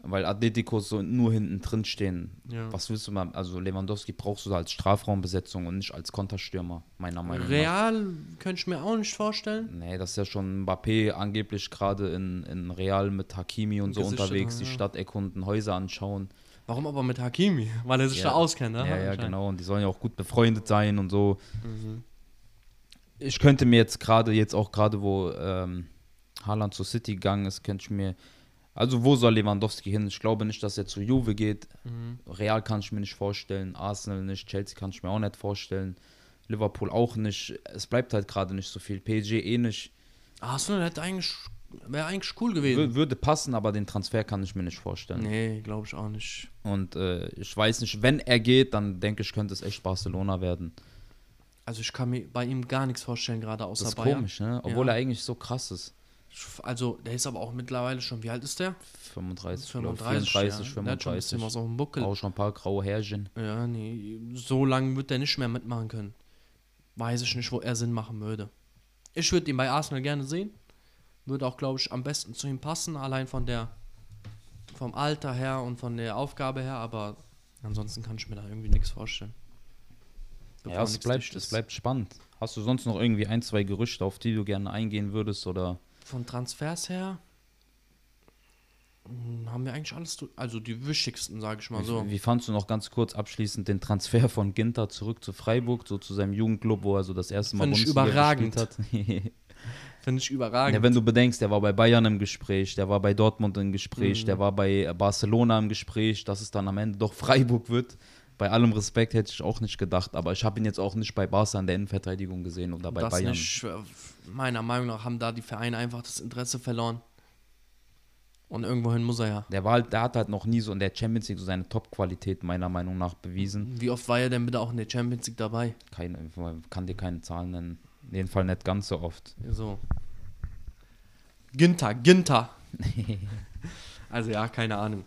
[0.10, 2.32] Weil Atletico so nur hinten drin stehen.
[2.50, 2.72] Ja.
[2.72, 3.30] Was willst du mal?
[3.34, 7.50] Also Lewandowski brauchst du als Strafraumbesetzung und nicht als Konterstürmer, meiner Meinung nach.
[7.50, 8.08] Real
[8.39, 9.80] könnte ich mir auch nicht vorstellen.
[9.80, 14.02] Nee, das ist ja schon Mbappé angeblich gerade in, in Real mit Hakimi und so
[14.02, 14.74] unterwegs, da, die ja.
[14.74, 16.30] Stadt erkunden, Häuser anschauen.
[16.67, 17.70] Warum aber mit Hakimi?
[17.84, 18.30] Weil er sich Ja.
[18.30, 18.88] da auskennt, ne?
[18.88, 19.50] Ja, ja, genau.
[19.50, 21.38] Und die sollen ja auch gut befreundet sein und so.
[21.63, 22.04] Mhm.
[23.20, 25.88] Ich könnte mir jetzt gerade, jetzt auch gerade, wo ähm,
[26.46, 28.15] Haaland zu City gegangen ist, könnte ich mir.
[28.78, 30.06] Also, wo soll Lewandowski hin?
[30.08, 31.68] Ich glaube nicht, dass er zu Juve geht.
[31.84, 32.20] Mhm.
[32.28, 33.76] Real kann ich mir nicht vorstellen.
[33.76, 34.48] Arsenal nicht.
[34.48, 35.96] Chelsea kann ich mir auch nicht vorstellen.
[36.48, 37.60] Liverpool auch nicht.
[37.66, 39.00] Es bleibt halt gerade nicht so viel.
[39.00, 39.92] PSG eh nicht.
[40.42, 41.34] Arsenal hätte eigentlich,
[41.88, 42.92] wäre eigentlich cool gewesen.
[42.92, 45.22] Wür- Würde passen, aber den Transfer kann ich mir nicht vorstellen.
[45.24, 46.50] Nee, glaube ich auch nicht.
[46.62, 50.40] Und äh, ich weiß nicht, wenn er geht, dann denke ich, könnte es echt Barcelona
[50.40, 50.72] werden.
[51.66, 54.18] Also ich kann mir bei ihm gar nichts vorstellen, gerade außer Das ist Bayern.
[54.20, 54.62] komisch, ne?
[54.63, 54.94] Obwohl Ja.
[54.94, 55.96] er eigentlich so krass ist.
[56.63, 58.76] Also, der ist aber auch mittlerweile schon, wie alt ist der?
[59.13, 60.82] 35, 35 35, 34, ja.
[60.84, 61.43] Der hat schon 35.
[61.43, 62.04] auf dem Buckel.
[62.04, 63.30] Auch schon ein paar graue Härchen.
[63.36, 66.13] Ja, nee, so lange wird er nicht mehr mitmachen können.
[66.95, 68.50] Weiß ich nicht, wo er Sinn machen würde.
[69.13, 70.52] Ich würde ihn bei Arsenal gerne sehen.
[71.26, 73.69] Würde auch, glaube ich, am besten zu ihm passen, allein von der
[74.78, 77.17] vom Alter her und von der Aufgabe her, aber
[77.63, 79.34] ansonsten kann ich mir da irgendwie nichts vorstellen.
[80.65, 82.15] Ja, es bleibt, es bleibt spannend.
[82.39, 85.80] Hast du sonst noch irgendwie ein, zwei Gerüchte, auf die du gerne eingehen würdest oder?
[86.08, 87.20] Von Transfers her
[89.06, 92.06] hm, haben wir eigentlich alles, also die wichtigsten, sage ich mal so.
[92.06, 95.86] Wie, wie fandst du noch ganz kurz abschließend den Transfer von Ginter zurück zu Freiburg,
[95.86, 98.56] so zu seinem Jugendclub, wo er so das erste Mal Find ich überragend.
[98.56, 98.78] hat?
[100.02, 100.76] Finde ich überragend.
[100.76, 103.74] Ja, wenn du bedenkst, der war bei Bayern im Gespräch, der war bei Dortmund im
[103.74, 104.28] Gespräch, mhm.
[104.28, 107.98] der war bei Barcelona im Gespräch, dass es dann am Ende doch Freiburg wird.
[108.38, 111.15] Bei allem Respekt hätte ich auch nicht gedacht, aber ich habe ihn jetzt auch nicht
[111.15, 113.32] bei Barca in der Innenverteidigung gesehen oder bei das Bayern.
[113.32, 113.65] Nicht,
[114.32, 117.02] meiner Meinung nach haben da die Vereine einfach das Interesse verloren.
[118.50, 119.45] Und irgendwohin muss er ja.
[119.52, 121.67] Der, war halt, der hat halt noch nie so in der Champions League so seine
[121.67, 123.82] Top-Qualität meiner Meinung nach bewiesen.
[123.82, 125.76] Wie oft war er denn bitte auch in der Champions League dabei?
[125.91, 126.17] Keine,
[126.69, 127.80] kann dir keine Zahlen nennen.
[128.10, 129.36] In jedem Fall nicht ganz so oft.
[129.50, 129.80] So.
[131.54, 132.50] Ginter, Ginter.
[134.10, 135.04] also ja, keine Ahnung.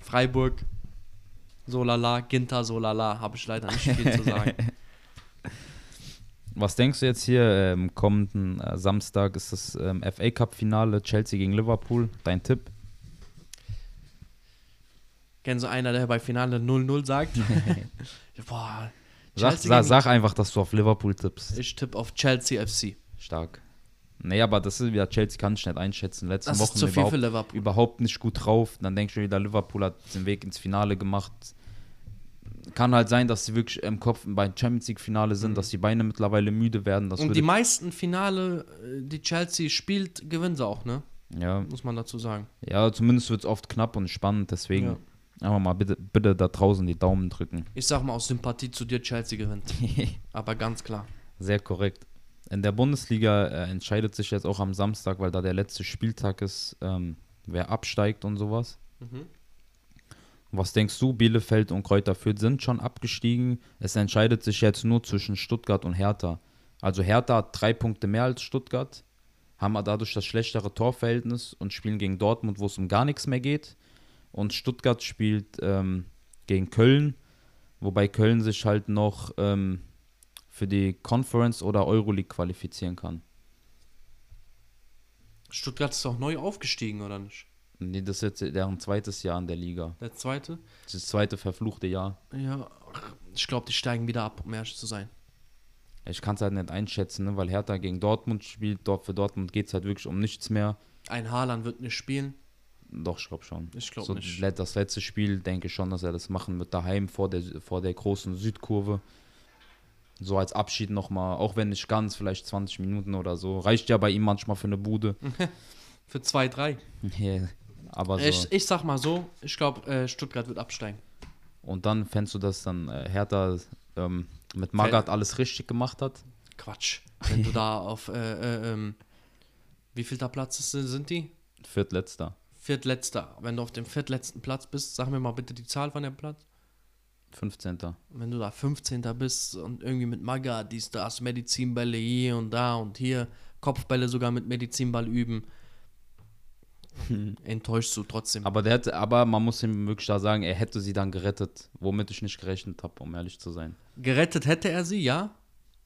[0.00, 0.64] Freiburg,
[1.66, 4.54] solala, Ginter, solala, habe ich leider nicht viel zu sagen.
[6.54, 7.42] Was denkst du jetzt hier?
[7.42, 12.10] Ähm, kommenden äh, Samstag ist das ähm, FA Cup-Finale Chelsea gegen Liverpool.
[12.24, 12.70] Dein Tipp?
[15.44, 17.38] Kennst du einer, der bei Finale 0-0 sagt?
[18.46, 18.92] Boah.
[19.34, 21.58] Sag, sag, sag, einfach, dass du auf Liverpool tippst.
[21.58, 22.96] Ich tippe auf Chelsea FC.
[23.16, 23.61] Stark.
[24.22, 26.28] Nee, aber das ist wieder, Chelsea kann ich nicht einschätzen.
[26.28, 27.58] Letzte das Wochen ist zu viel überhaupt, für Liverpool.
[27.58, 28.78] überhaupt nicht gut drauf.
[28.80, 31.32] Dann denkst du wieder, Liverpool hat den Weg ins Finale gemacht
[32.74, 35.54] kann halt sein, dass sie wirklich im Kopf beim Champions League-Finale sind, mhm.
[35.56, 37.10] dass die Beine mittlerweile müde werden.
[37.10, 41.02] und die meisten Finale, äh, die Chelsea spielt, gewinnen sie auch, ne?
[41.36, 41.60] Ja.
[41.62, 42.46] Muss man dazu sagen.
[42.68, 44.96] Ja, zumindest wird es oft knapp und spannend, deswegen ja.
[45.40, 47.64] einfach mal bitte, bitte da draußen die Daumen drücken.
[47.74, 49.74] Ich sag mal aus Sympathie zu dir, Chelsea gewinnt.
[50.32, 51.06] Aber ganz klar.
[51.38, 52.06] Sehr korrekt.
[52.50, 56.42] In der Bundesliga äh, entscheidet sich jetzt auch am Samstag, weil da der letzte Spieltag
[56.42, 58.78] ist, ähm, wer absteigt und sowas.
[59.00, 59.26] Mhm.
[60.54, 63.58] Was denkst du, Bielefeld und Kräuter Fürth sind schon abgestiegen?
[63.78, 66.40] Es entscheidet sich jetzt nur zwischen Stuttgart und Hertha.
[66.82, 69.02] Also Hertha hat drei Punkte mehr als Stuttgart,
[69.56, 73.40] haben dadurch das schlechtere Torverhältnis und spielen gegen Dortmund, wo es um gar nichts mehr
[73.40, 73.76] geht.
[74.30, 76.04] Und Stuttgart spielt ähm,
[76.46, 77.14] gegen Köln,
[77.80, 79.80] wobei Köln sich halt noch ähm,
[80.52, 83.22] für die Conference oder Euroleague qualifizieren kann.
[85.48, 87.46] Stuttgart ist auch neu aufgestiegen, oder nicht?
[87.78, 89.96] Nee, das ist jetzt deren zweites Jahr in der Liga.
[90.00, 90.58] Der zweite?
[90.84, 92.20] Das das zweite verfluchte Jahr.
[92.34, 92.70] Ja,
[93.34, 95.08] ich glaube, die steigen wieder ab, um ehrlich zu sein.
[96.04, 97.36] Ich kann es halt nicht einschätzen, ne?
[97.36, 98.80] weil Hertha gegen Dortmund spielt.
[98.84, 100.76] Dort für Dortmund geht es halt wirklich um nichts mehr.
[101.08, 102.34] Ein Haaland wird nicht spielen.
[102.90, 103.70] Doch, ich glaube schon.
[103.74, 104.42] Ich glaube so, nicht.
[104.58, 107.80] Das letzte Spiel denke ich schon, dass er das machen wird, daheim vor der, vor
[107.80, 109.00] der großen Südkurve.
[110.22, 113.58] So als Abschied nochmal, auch wenn nicht ganz, vielleicht 20 Minuten oder so.
[113.58, 115.16] Reicht ja bei ihm manchmal für eine Bude.
[116.06, 116.78] für zwei, drei.
[117.18, 117.48] Yeah.
[117.88, 118.24] Aber so.
[118.24, 120.98] ich, ich sag mal so, ich glaube, äh, Stuttgart wird absteigen.
[121.62, 123.56] Und dann fändest du, dass dann äh, Hertha
[123.96, 126.20] ähm, mit Magath alles richtig gemacht hat?
[126.56, 127.00] Quatsch.
[127.28, 128.94] Wenn du da auf, äh, äh, ähm,
[129.94, 131.30] wie viel da Platz sind die?
[131.64, 132.36] Viertletzter.
[132.56, 133.36] Viertletzter.
[133.40, 136.16] Wenn du auf dem viertletzten Platz bist, sag mir mal bitte die Zahl von dem
[136.16, 136.44] Platz.
[137.36, 137.78] 15.
[138.10, 139.02] Wenn du da 15.
[139.18, 143.28] bist und irgendwie mit Maga, dies, das, Medizinbälle hier und da und hier,
[143.60, 145.44] Kopfbälle sogar mit Medizinball üben,
[147.44, 148.46] enttäuschst du trotzdem.
[148.46, 151.70] Aber, der hat, aber man muss ihm wirklich da sagen, er hätte sie dann gerettet,
[151.80, 153.76] womit ich nicht gerechnet habe, um ehrlich zu sein.
[153.96, 155.34] Gerettet hätte er sie, ja.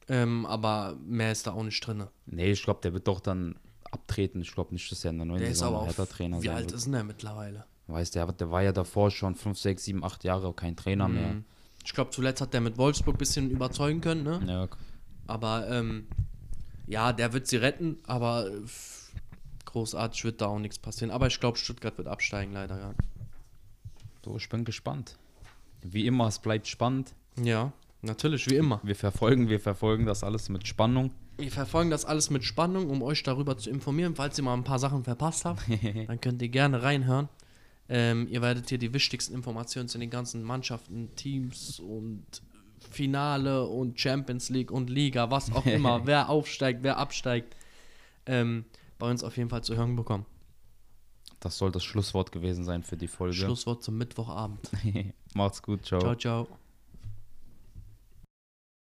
[0.08, 2.04] Ähm, aber mehr ist da auch nicht drin.
[2.26, 3.56] Nee, ich glaube, der wird doch dann
[3.90, 4.40] abtreten.
[4.40, 6.48] Ich glaube nicht, dass er in der neuen der Saison ist aber auch, Trainer Wie
[6.48, 6.72] alt wird.
[6.72, 7.64] ist denn der mittlerweile?
[7.88, 11.08] Weißt du, der, der war ja davor schon 5, 6, 7, 8 Jahre kein Trainer
[11.08, 11.14] mhm.
[11.14, 11.36] mehr.
[11.84, 14.40] Ich glaube, zuletzt hat der mit Wolfsburg ein bisschen überzeugen können, ne?
[14.46, 14.68] Ja.
[15.28, 16.08] Aber ähm,
[16.86, 18.50] ja, der wird sie retten, aber
[19.64, 21.10] großartig wird da auch nichts passieren.
[21.10, 22.94] Aber ich glaube, Stuttgart wird absteigen, leider, ja.
[24.24, 25.16] So, ich bin gespannt.
[25.82, 27.14] Wie immer, es bleibt spannend.
[27.40, 27.72] Ja,
[28.02, 28.80] natürlich, wie immer.
[28.82, 31.12] Wir verfolgen, wir verfolgen das alles mit Spannung.
[31.36, 34.16] Wir verfolgen das alles mit Spannung, um euch darüber zu informieren.
[34.16, 35.62] Falls ihr mal ein paar Sachen verpasst habt,
[36.08, 37.28] dann könnt ihr gerne reinhören.
[37.88, 42.24] Ähm, ihr werdet hier die wichtigsten Informationen zu den ganzen Mannschaften, Teams und
[42.90, 47.56] Finale und Champions League und Liga, was auch immer, wer aufsteigt, wer absteigt.
[48.26, 48.64] Ähm,
[48.98, 50.26] bei uns auf jeden Fall zu hören bekommen.
[51.40, 53.34] Das soll das Schlusswort gewesen sein für die Folge.
[53.34, 54.70] Schlusswort zum Mittwochabend.
[55.34, 56.00] Macht's gut, ciao.
[56.00, 56.48] Ciao, ciao.